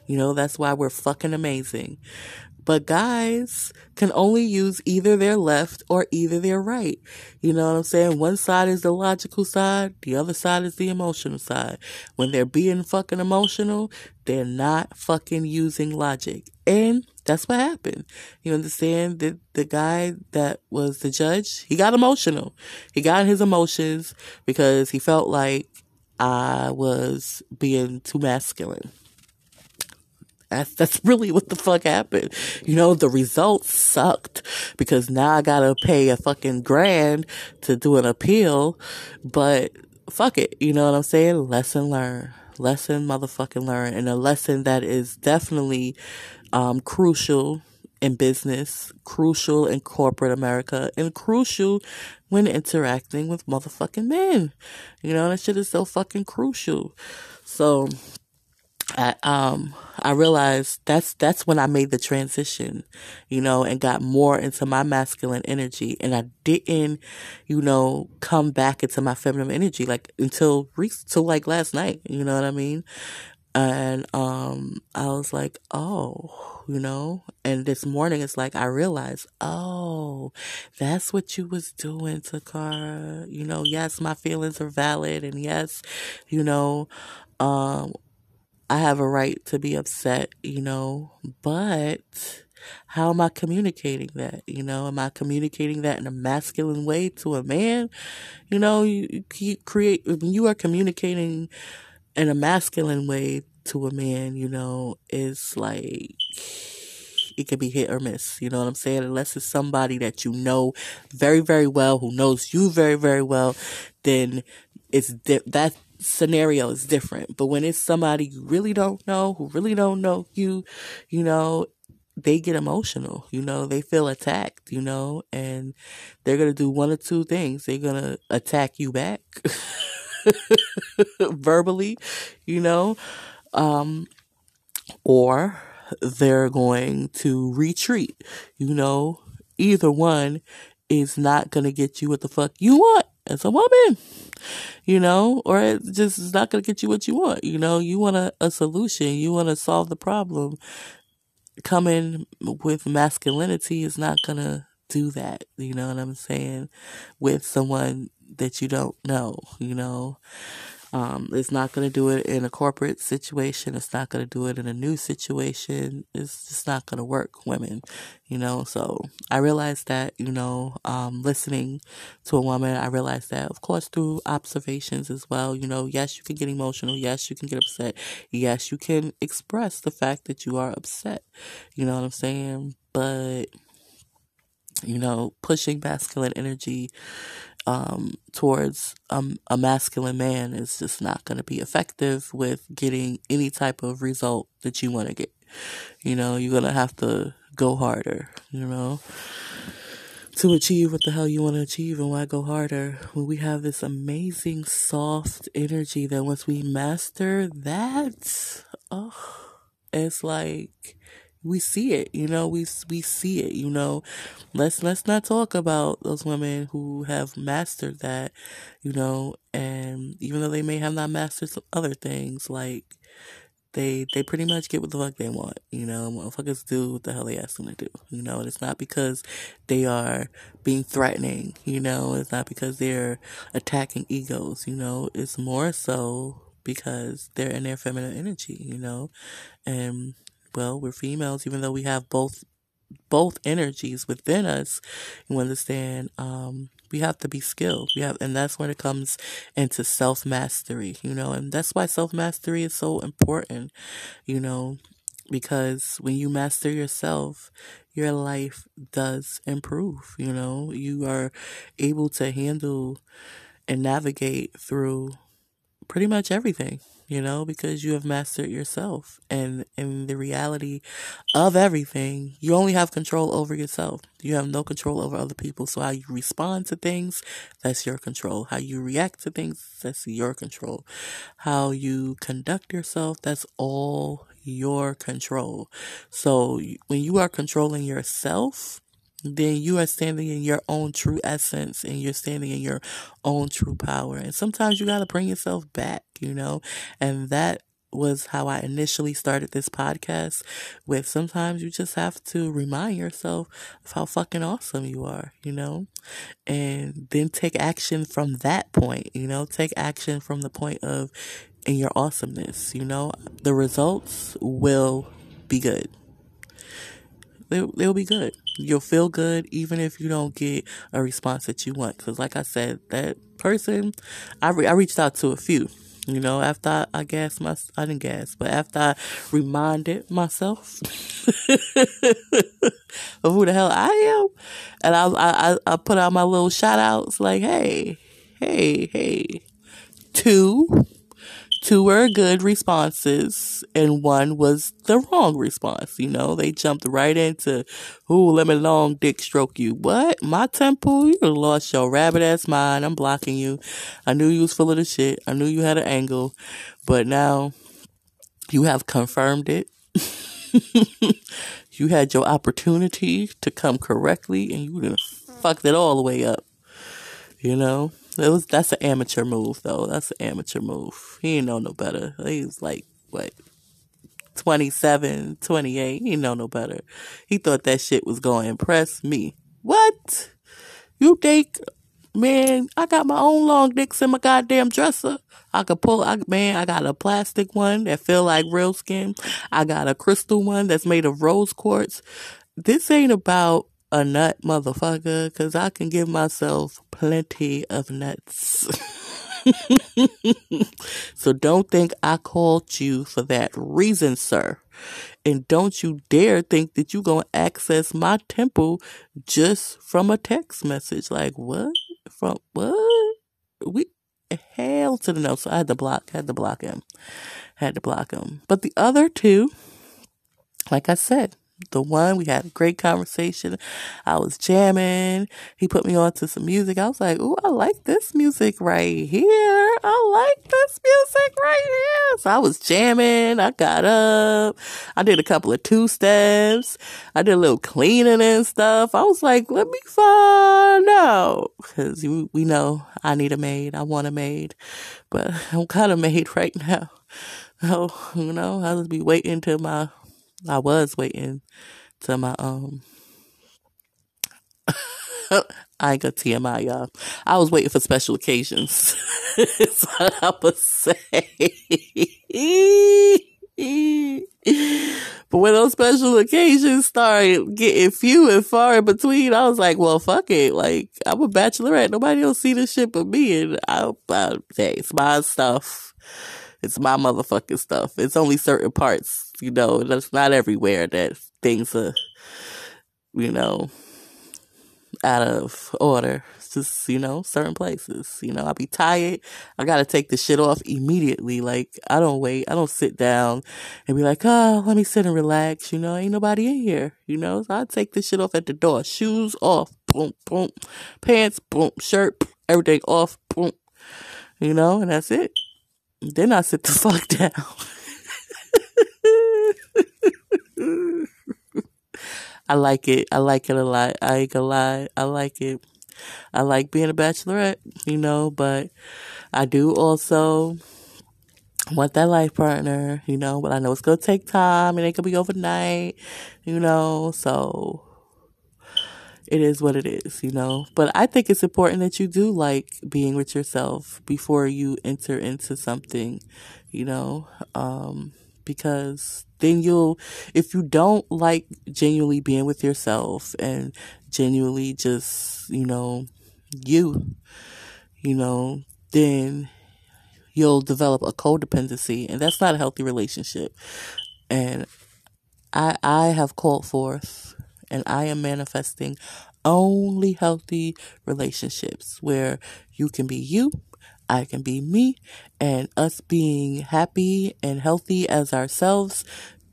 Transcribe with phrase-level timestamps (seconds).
[0.05, 1.97] You know, that's why we're fucking amazing.
[2.66, 6.99] But guys can only use either their left or either their right.
[7.41, 8.18] You know what I'm saying?
[8.18, 11.78] One side is the logical side, the other side is the emotional side.
[12.16, 13.91] When they're being fucking emotional,
[14.26, 16.49] they're not fucking using logic.
[16.66, 18.05] And that's what happened.
[18.41, 22.55] You understand that the guy that was the judge, he got emotional.
[22.93, 25.68] He got his emotions because he felt like
[26.20, 28.91] I was being too masculine.
[30.50, 32.34] That's that's really what the fuck happened.
[32.66, 34.43] You know, the results sucked
[34.78, 37.26] because now I gotta pay a fucking grand
[37.62, 38.80] to do an appeal,
[39.24, 39.72] but
[40.10, 40.56] fuck it.
[40.60, 41.50] You know what I'm saying?
[41.50, 42.30] Lesson learned.
[42.58, 43.96] Lesson motherfucking learned.
[43.96, 45.96] And a lesson that is definitely
[46.54, 47.62] um, crucial
[48.02, 51.82] in business, crucial in corporate America, and crucial
[52.30, 54.54] when interacting with motherfucking men.
[55.02, 56.96] You know, that shit is so fucking crucial.
[57.43, 57.88] So
[58.97, 62.83] I um I realized that's that's when I made the transition,
[63.29, 66.99] you know, and got more into my masculine energy and I didn't,
[67.47, 72.01] you know, come back into my feminine energy like until re- till like last night,
[72.07, 72.83] you know what I mean?
[73.55, 79.27] And um I was like, "Oh, you know, and this morning it's like I realized,
[79.41, 80.33] oh,
[80.79, 83.31] that's what you was doing, Takara.
[83.31, 85.81] You know, yes, my feelings are valid and yes,
[86.27, 86.88] you know,
[87.39, 87.93] um
[88.70, 91.11] I have a right to be upset, you know,
[91.41, 91.99] but
[92.88, 94.41] how am I communicating that?
[94.47, 97.89] You know, am I communicating that in a masculine way to a man?
[98.49, 101.49] You know, you, you create, when you are communicating
[102.16, 106.16] in a masculine way to a man, you know, it's like,
[107.38, 108.41] it can be hit or miss.
[108.41, 109.03] You know what I'm saying?
[109.03, 110.74] Unless it's somebody that you know
[111.11, 113.55] very, very well, who knows you very, very well,
[114.03, 114.43] then
[114.91, 117.38] it's di- that scenario is different.
[117.38, 120.64] But when it's somebody you really don't know, who really don't know you,
[121.10, 121.68] you know,
[122.18, 125.74] they get emotional, you know, they feel attacked, you know, and
[126.24, 127.66] they're going to do one or two things.
[127.66, 129.22] They're going to attack you back
[131.20, 131.98] verbally,
[132.46, 132.98] you know,
[133.54, 134.08] um,
[135.04, 135.62] or
[136.02, 138.24] they're going to retreat,
[138.58, 139.20] you know,
[139.58, 140.41] either one
[140.89, 143.97] is not going to get you what the fuck you want as a woman
[144.86, 147.43] you know, or it just is not going to get you what you want.
[147.43, 150.57] You know, you want a, a solution, you want to solve the problem.
[151.63, 155.45] Coming with masculinity is not going to do that.
[155.57, 156.69] You know what I'm saying?
[157.19, 160.17] With someone that you don't know, you know.
[160.96, 163.76] Um, it's not going to do it in a corporate situation.
[163.76, 166.06] It's not going to do it in a new situation.
[166.14, 167.82] It's just not going to work, women,
[168.28, 168.64] you know.
[168.64, 171.82] So I realized that, you know, um, listening
[172.28, 175.54] to a woman, I realized that, of course, through observations as well.
[175.54, 176.96] You know, yes, you can get emotional.
[176.96, 177.98] Yes, you can get upset.
[178.32, 181.24] Yes, you can express the fact that you are upset.
[181.76, 182.76] You know what I'm saying?
[182.93, 183.48] But,
[184.86, 186.89] you know, pushing masculine energy
[187.66, 193.20] um, towards um, a masculine man is just not going to be effective with getting
[193.30, 195.32] any type of result that you want to get.
[196.01, 198.99] You know, you're going to have to go harder, you know,
[200.36, 201.99] to achieve what the hell you want to achieve.
[201.99, 207.47] And why go harder when we have this amazing soft energy that once we master
[207.47, 209.55] that, oh,
[209.93, 210.95] it's like,
[211.46, 214.04] we see it, you know, we, we see it, you know,
[214.54, 218.32] let's, let's not talk about those women who have mastered that,
[218.82, 222.86] you know, and even though they may have not mastered some other things, like,
[223.74, 227.04] they, they pretty much get what the fuck they want, you know, motherfuckers do what
[227.04, 229.22] the hell they ask them to do, you know, and it's not because
[229.68, 230.28] they are
[230.64, 233.20] being threatening, you know, it's not because they're
[233.54, 239.12] attacking egos, you know, it's more so because they're in their feminine energy, you know,
[239.66, 240.16] and
[240.56, 242.43] well, we're females, even though we have both
[243.10, 244.82] both energies within us.
[245.28, 246.10] You understand?
[246.18, 247.91] Um, we have to be skilled.
[247.95, 249.18] We have, and that's when it comes
[249.56, 250.97] into self mastery.
[251.01, 253.72] You know, and that's why self mastery is so important.
[254.26, 254.78] You know,
[255.32, 257.51] because when you master yourself,
[257.93, 260.16] your life does improve.
[260.18, 261.32] You know, you are
[261.80, 262.99] able to handle
[263.68, 265.14] and navigate through
[265.88, 269.20] pretty much everything you know, because you have mastered yourself.
[269.30, 270.82] And in the reality
[271.34, 274.01] of everything, you only have control over yourself.
[274.22, 275.68] You have no control over other people.
[275.68, 277.22] So how you respond to things,
[277.64, 278.45] that's your control.
[278.45, 280.86] How you react to things, that's your control.
[281.38, 285.70] How you conduct yourself, that's all your control.
[286.10, 288.82] So when you are controlling yourself,
[289.26, 292.82] then you are standing in your own true essence and you're standing in your
[293.23, 294.17] own true power.
[294.17, 296.61] And sometimes you got to bring yourself back, you know,
[296.99, 297.61] and that
[297.91, 300.43] was how I initially started this podcast
[300.86, 303.47] with sometimes you just have to remind yourself
[303.86, 305.88] of how fucking awesome you are, you know,
[306.45, 311.11] and then take action from that point, you know, take action from the point of
[311.65, 313.11] in your awesomeness, you know,
[313.43, 315.07] the results will
[315.47, 315.89] be good.
[317.49, 318.34] They'll, they'll be good.
[318.58, 321.97] You'll feel good even if you don't get a response that you want.
[321.97, 323.93] Cause like I said, that person,
[324.41, 325.68] I, re- I reached out to a few
[326.08, 328.95] you know, after I, I gas my, I didn't gas, but after I
[329.32, 330.80] reminded myself
[333.24, 334.28] of who the hell I am,
[334.84, 337.97] and I, I, I put out my little shout outs like, hey,
[338.39, 339.41] hey, hey,
[340.14, 340.68] two
[341.66, 345.97] two were good responses and one was the wrong response.
[345.97, 347.66] You know, they jumped right into,
[348.09, 349.74] ooh, let me long dick stroke you.
[349.74, 350.22] What?
[350.22, 351.07] My temple?
[351.07, 352.86] You lost your rabbit ass mind.
[352.86, 353.59] I'm blocking you.
[354.05, 355.20] I knew you was full of the shit.
[355.26, 356.36] I knew you had an angle,
[356.86, 357.51] but now
[358.51, 359.68] you have confirmed it.
[361.72, 364.97] you had your opportunity to come correctly and you done
[365.41, 366.45] fucked it all the way up.
[367.39, 367.91] You know?
[368.18, 369.88] It was that's an amateur move though.
[369.88, 371.20] That's an amateur move.
[371.22, 372.16] He didn't know no better.
[372.26, 373.32] He was like what
[374.36, 376.01] 27, 28.
[376.01, 376.82] He know no better.
[377.28, 379.36] He thought that shit was going to impress me.
[379.61, 380.30] What?
[380.99, 381.57] You think,
[382.13, 385.18] man, I got my own long dicks in my goddamn dresser.
[385.53, 389.16] I could pull, I, man, I got a plastic one that feel like real skin.
[389.51, 392.01] I got a crystal one that's made of rose quartz.
[392.57, 398.68] This ain't about a nut motherfucker because I can give myself plenty of nuts.
[401.16, 404.60] so don't think I called you for that reason, sir.
[405.26, 408.82] And don't you dare think that you're going to access my temple
[409.26, 411.10] just from a text message.
[411.10, 411.74] Like, what?
[412.12, 413.16] From what?
[413.66, 413.86] We,
[414.56, 415.36] hell to the no.
[415.36, 416.84] So I had to block, had to block him.
[417.56, 418.41] Had to block him.
[418.50, 419.52] But the other two,
[420.70, 421.38] like I said,
[421.72, 422.18] the one.
[422.18, 423.58] We had a great conversation.
[424.06, 425.28] I was jamming.
[425.58, 426.78] He put me on to some music.
[426.78, 429.70] I was like, "Ooh, I like this music right here.
[429.84, 433.39] I like this music right here." So I was jamming.
[433.39, 434.58] I got up.
[434.95, 436.78] I did a couple of two steps.
[437.16, 438.93] I did a little cleaning and stuff.
[438.93, 442.03] I was like, "Let me find out," because
[442.34, 443.76] we know I need a maid.
[443.76, 444.56] I want a maid,
[445.10, 446.89] but I'm kind of maid right now.
[447.64, 449.89] Oh, you know, I'll just be waiting till my
[450.47, 451.41] I was waiting
[452.01, 452.81] till my um
[455.79, 456.89] I ain't got TMI, y'all.
[457.25, 458.95] I was waiting for special occasions.
[459.38, 460.99] That's what I would say.
[465.29, 469.77] but when those special occasions started getting few and far in between, I was like,
[469.77, 470.53] well, fuck it.
[470.53, 471.89] Like, I'm a bachelorette.
[471.91, 473.41] Nobody will see this shit but me.
[473.41, 475.93] And I, I hey, it's my stuff.
[476.61, 477.97] It's my motherfucking stuff.
[477.97, 481.93] It's only certain parts, you know, that's not everywhere that things are,
[483.13, 483.69] you know,
[485.03, 486.23] out of order.
[486.38, 488.19] It's just, you know, certain places.
[488.21, 489.19] You know, I'll be tired.
[489.57, 491.41] I gotta take the shit off immediately.
[491.41, 492.45] Like, I don't wait.
[492.49, 493.43] I don't sit down
[493.88, 495.71] and be like, oh, let me sit and relax.
[495.73, 496.93] You know, ain't nobody in here.
[497.07, 498.83] You know, so I take the shit off at the door.
[498.83, 499.71] Shoes off.
[499.88, 500.49] Boom, boom.
[501.01, 501.71] Pants, boom.
[501.79, 503.17] Shirt, everything off.
[503.33, 503.51] Boom.
[504.39, 505.31] You know, and that's it.
[506.01, 507.31] Then I sit the fuck down.
[512.49, 513.08] I like it.
[513.12, 513.95] I like it a lot.
[514.01, 514.88] I ain't gonna lie.
[514.95, 515.64] I like it.
[516.34, 518.72] I like being a bachelorette, you know, but
[519.34, 520.58] I do also
[521.72, 524.93] want that life partner, you know, but I know it's gonna take time and it
[524.93, 525.95] could be overnight,
[526.43, 527.82] you know, so
[529.28, 530.66] it is what it is, you know.
[530.76, 535.18] But I think it's important that you do like being with yourself before you enter
[535.18, 536.20] into something,
[536.72, 538.14] you know, um,
[538.46, 540.00] because then you'll,
[540.34, 543.76] if you don't like genuinely being with yourself and
[544.10, 546.06] genuinely just, you know,
[546.66, 547.16] you,
[548.02, 549.50] you know, then
[550.34, 553.54] you'll develop a codependency and that's not a healthy relationship.
[554.30, 554.66] And
[555.54, 557.36] I, I have called forth
[557.70, 558.98] and I am manifesting
[559.43, 560.76] only healthy
[561.06, 562.39] relationships where
[562.74, 563.52] you can be you,
[564.10, 564.95] I can be me,
[565.39, 569.03] and us being happy and healthy as ourselves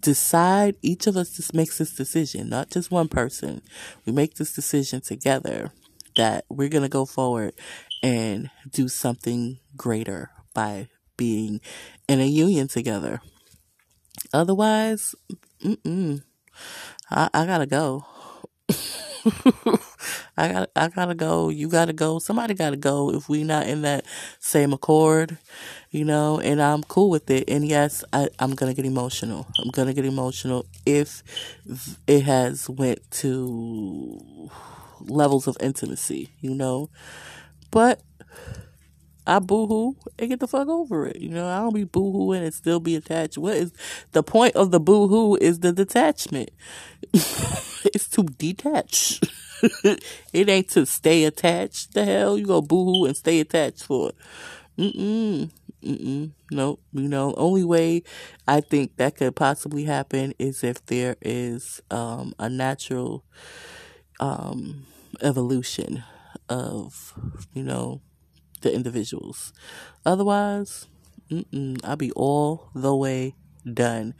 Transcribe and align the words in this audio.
decide 0.00 0.76
each 0.82 1.07
of 1.07 1.16
us 1.16 1.36
just 1.36 1.55
makes 1.55 1.78
this 1.78 1.94
decision, 1.94 2.48
not 2.48 2.70
just 2.70 2.90
one 2.90 3.09
person. 3.09 3.62
We 4.05 4.12
make 4.12 4.34
this 4.34 4.53
decision 4.53 5.00
together 5.00 5.70
that 6.16 6.44
we're 6.48 6.68
going 6.68 6.82
to 6.82 6.88
go 6.88 7.07
forward 7.07 7.55
and 8.03 8.50
do 8.70 8.88
something 8.88 9.59
greater 9.76 10.30
by 10.55 10.88
being 11.16 11.61
in 12.09 12.20
a 12.20 12.26
union 12.26 12.68
together. 12.68 13.20
Otherwise. 14.32 15.14
I, 17.11 17.28
I 17.34 17.46
gotta 17.46 17.66
go. 17.66 18.07
I 20.36 20.48
got 20.48 20.70
I 20.74 20.88
gotta 20.88 21.14
go. 21.14 21.48
You 21.48 21.68
gotta 21.68 21.92
go. 21.92 22.18
Somebody 22.18 22.54
gotta 22.54 22.76
go 22.76 23.10
if 23.14 23.28
we 23.28 23.44
not 23.44 23.66
in 23.68 23.82
that 23.82 24.04
same 24.40 24.72
accord, 24.72 25.38
you 25.90 26.04
know. 26.04 26.40
And 26.40 26.60
I'm 26.60 26.82
cool 26.84 27.10
with 27.10 27.30
it. 27.30 27.48
And 27.48 27.66
yes, 27.66 28.04
I, 28.12 28.28
I'm 28.38 28.54
gonna 28.54 28.74
get 28.74 28.84
emotional. 28.86 29.46
I'm 29.58 29.70
gonna 29.70 29.94
get 29.94 30.04
emotional 30.04 30.66
if 30.84 31.22
it 32.06 32.22
has 32.22 32.68
went 32.68 33.08
to 33.12 34.50
levels 35.00 35.46
of 35.46 35.56
intimacy, 35.60 36.30
you 36.40 36.54
know. 36.54 36.90
But 37.70 38.02
I 39.26 39.38
boohoo 39.38 39.94
and 40.18 40.30
get 40.30 40.40
the 40.40 40.48
fuck 40.48 40.68
over 40.68 41.06
it. 41.06 41.16
You 41.16 41.28
know, 41.28 41.48
I 41.48 41.58
don't 41.58 41.74
be 41.74 41.84
boohooing 41.84 42.42
and 42.42 42.54
still 42.54 42.80
be 42.80 42.96
attached. 42.96 43.38
What 43.38 43.56
is 43.56 43.72
the 44.12 44.22
point 44.22 44.56
of 44.56 44.70
the 44.70 44.80
boohoo? 44.80 45.36
Is 45.36 45.60
the 45.60 45.72
detachment? 45.72 46.50
it's 47.12 48.08
to 48.08 48.24
detach. 48.24 49.20
it 50.32 50.48
ain't 50.48 50.70
to 50.70 50.86
stay 50.86 51.24
attached. 51.24 51.94
The 51.94 52.04
hell 52.04 52.36
you 52.36 52.46
go 52.46 52.62
boohoo 52.62 53.04
and 53.06 53.16
stay 53.16 53.40
attached 53.40 53.84
for? 53.84 54.12
Mm-mm. 54.78 55.50
Mm-mm. 55.84 56.30
Nope. 56.50 56.80
You 56.92 57.08
know, 57.08 57.34
only 57.36 57.64
way 57.64 58.02
I 58.48 58.60
think 58.60 58.96
that 58.96 59.16
could 59.16 59.36
possibly 59.36 59.84
happen 59.84 60.32
is 60.38 60.64
if 60.64 60.84
there 60.86 61.16
is 61.20 61.80
um, 61.90 62.34
a 62.38 62.48
natural 62.48 63.24
um, 64.20 64.86
evolution 65.20 66.04
of, 66.48 67.14
you 67.52 67.62
know, 67.62 68.00
the 68.62 68.74
individuals. 68.74 69.52
Otherwise, 70.04 70.86
I'll 71.84 71.96
be 71.96 72.12
all 72.12 72.70
the 72.74 72.94
way 72.94 73.34
done. 73.72 74.14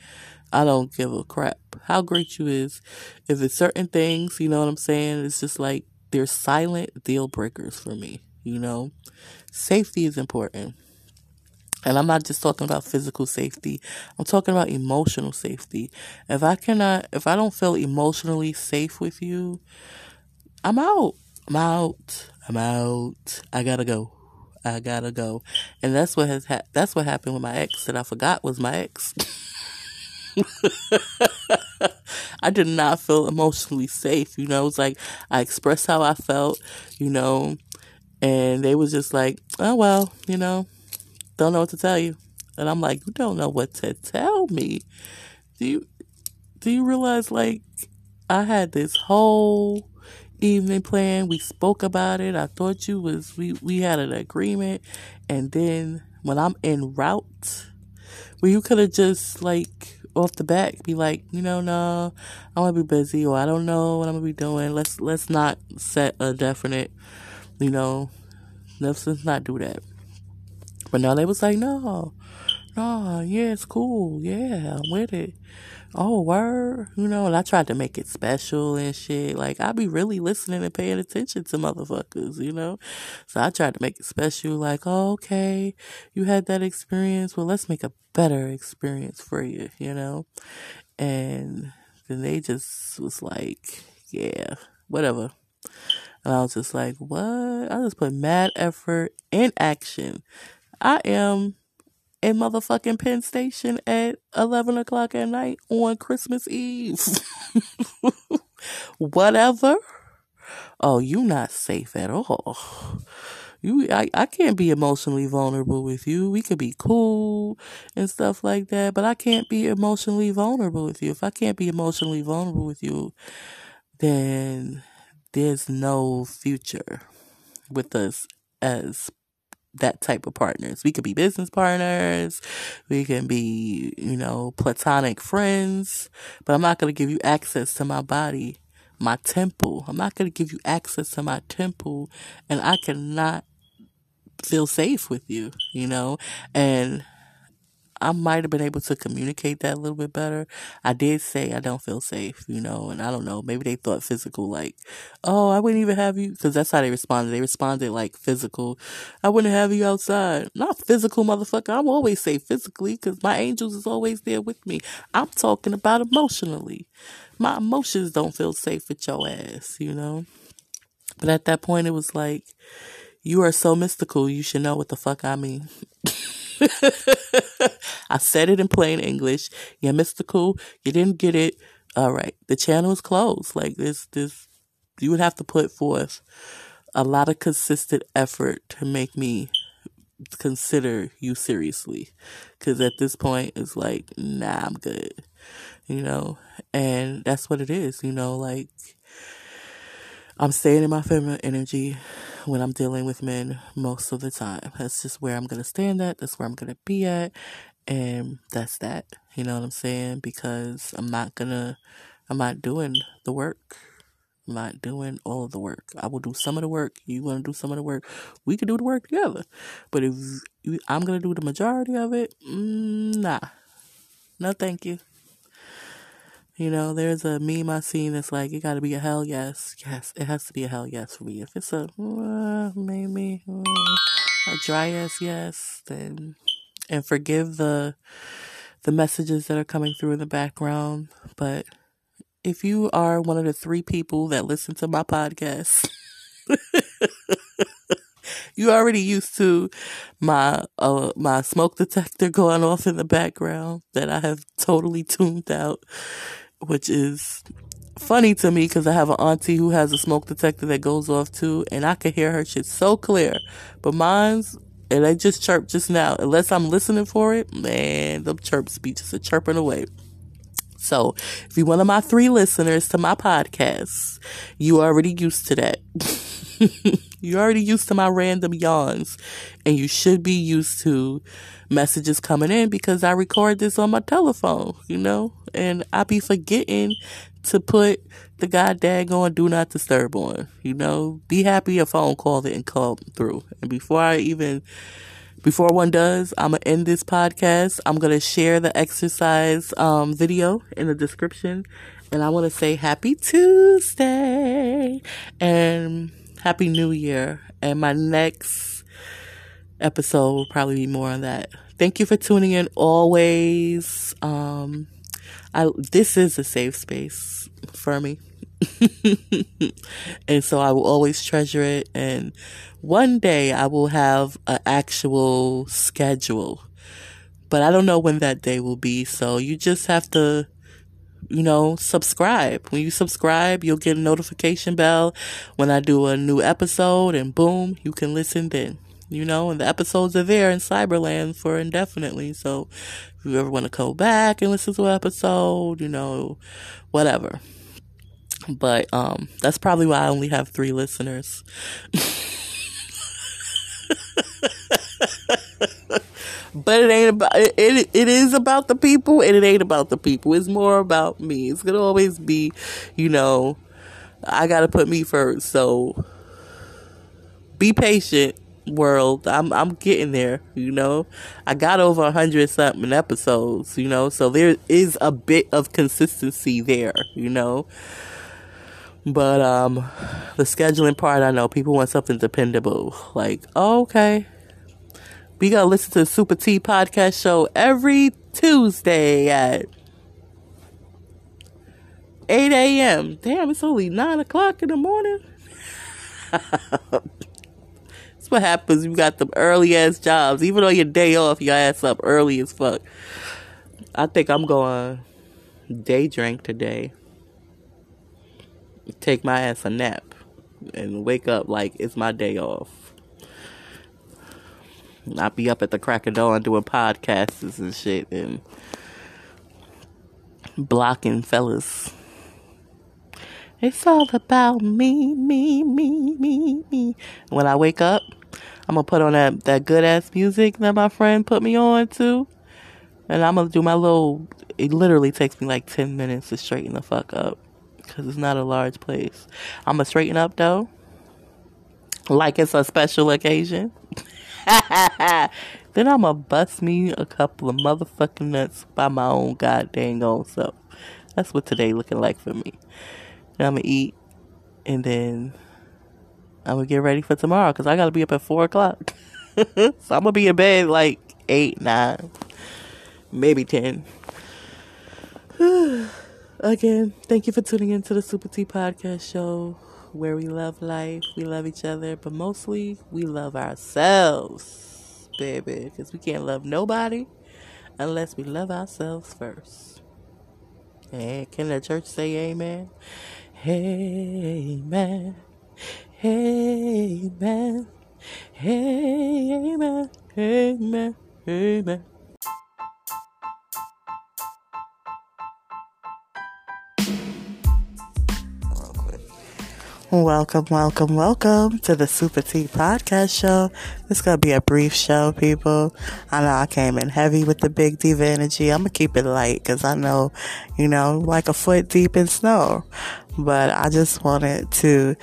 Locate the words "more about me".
360.49-361.51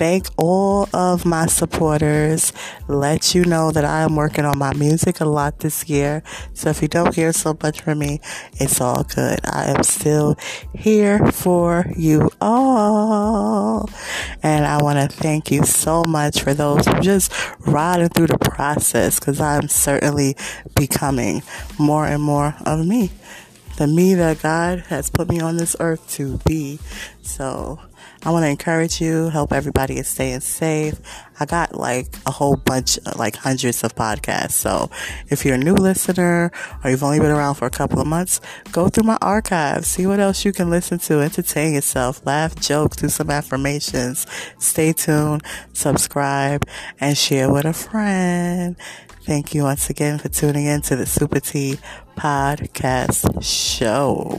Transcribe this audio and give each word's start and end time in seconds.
thank 0.00 0.26
all 0.38 0.88
of 0.94 1.26
my 1.26 1.44
supporters. 1.44 2.54
Let 2.88 3.34
you 3.34 3.44
know 3.44 3.70
that 3.70 3.84
I 3.84 4.00
am 4.00 4.16
working 4.16 4.46
on 4.46 4.56
my 4.56 4.72
music 4.72 5.20
a 5.20 5.26
lot 5.26 5.58
this 5.58 5.90
year. 5.90 6.22
So 6.54 6.70
if 6.70 6.80
you 6.80 6.88
don't 6.88 7.14
hear 7.14 7.34
so 7.34 7.54
much 7.62 7.82
from 7.82 7.98
me, 7.98 8.22
it's 8.54 8.80
all 8.80 9.04
good. 9.04 9.40
I 9.44 9.66
am 9.66 9.82
still 9.82 10.38
here 10.74 11.30
for 11.30 11.84
you 11.94 12.30
all. 12.40 13.90
And 14.42 14.64
I 14.64 14.82
want 14.82 15.10
to 15.10 15.14
thank 15.14 15.50
you 15.50 15.64
so 15.64 16.02
much 16.04 16.40
for 16.40 16.54
those 16.54 16.86
who 16.86 16.98
just 17.00 17.30
riding 17.66 18.08
through 18.08 18.28
the 18.28 18.38
process 18.38 19.20
because 19.20 19.38
I'm 19.38 19.68
certainly 19.68 20.34
becoming 20.74 21.42
more 21.78 22.06
and 22.06 22.22
more 22.22 22.56
of 22.64 22.86
me. 22.86 23.10
The 23.76 23.86
me 23.86 24.14
that 24.14 24.40
God 24.40 24.80
has 24.88 25.10
put 25.10 25.28
me 25.28 25.40
on 25.40 25.58
this 25.58 25.76
earth 25.78 26.10
to 26.12 26.38
be. 26.46 26.78
So 27.20 27.80
I 28.22 28.30
want 28.30 28.44
to 28.44 28.48
encourage 28.48 29.00
you, 29.00 29.30
help 29.30 29.50
everybody 29.50 29.96
is 29.96 30.06
staying 30.06 30.40
safe. 30.40 31.00
I 31.38 31.46
got 31.46 31.74
like 31.74 32.06
a 32.26 32.30
whole 32.30 32.56
bunch, 32.56 32.98
like 33.16 33.34
hundreds 33.34 33.82
of 33.82 33.94
podcasts. 33.94 34.52
So 34.52 34.90
if 35.28 35.44
you're 35.44 35.54
a 35.54 35.58
new 35.58 35.72
listener 35.74 36.52
or 36.84 36.90
you've 36.90 37.02
only 37.02 37.18
been 37.18 37.30
around 37.30 37.54
for 37.54 37.64
a 37.64 37.70
couple 37.70 37.98
of 37.98 38.06
months, 38.06 38.42
go 38.72 38.88
through 38.88 39.04
my 39.04 39.16
archives, 39.22 39.88
see 39.88 40.06
what 40.06 40.20
else 40.20 40.44
you 40.44 40.52
can 40.52 40.68
listen 40.68 40.98
to, 40.98 41.20
entertain 41.20 41.72
yourself, 41.72 42.20
laugh, 42.26 42.54
joke, 42.56 42.96
do 42.96 43.08
some 43.08 43.30
affirmations. 43.30 44.26
Stay 44.58 44.92
tuned, 44.92 45.42
subscribe, 45.72 46.66
and 47.00 47.16
share 47.16 47.50
with 47.50 47.64
a 47.64 47.72
friend. 47.72 48.76
Thank 49.22 49.54
you 49.54 49.62
once 49.62 49.88
again 49.88 50.18
for 50.18 50.28
tuning 50.28 50.66
in 50.66 50.82
to 50.82 50.96
the 50.96 51.06
Super 51.06 51.40
T 51.40 51.78
podcast 52.16 53.42
show. 53.42 54.38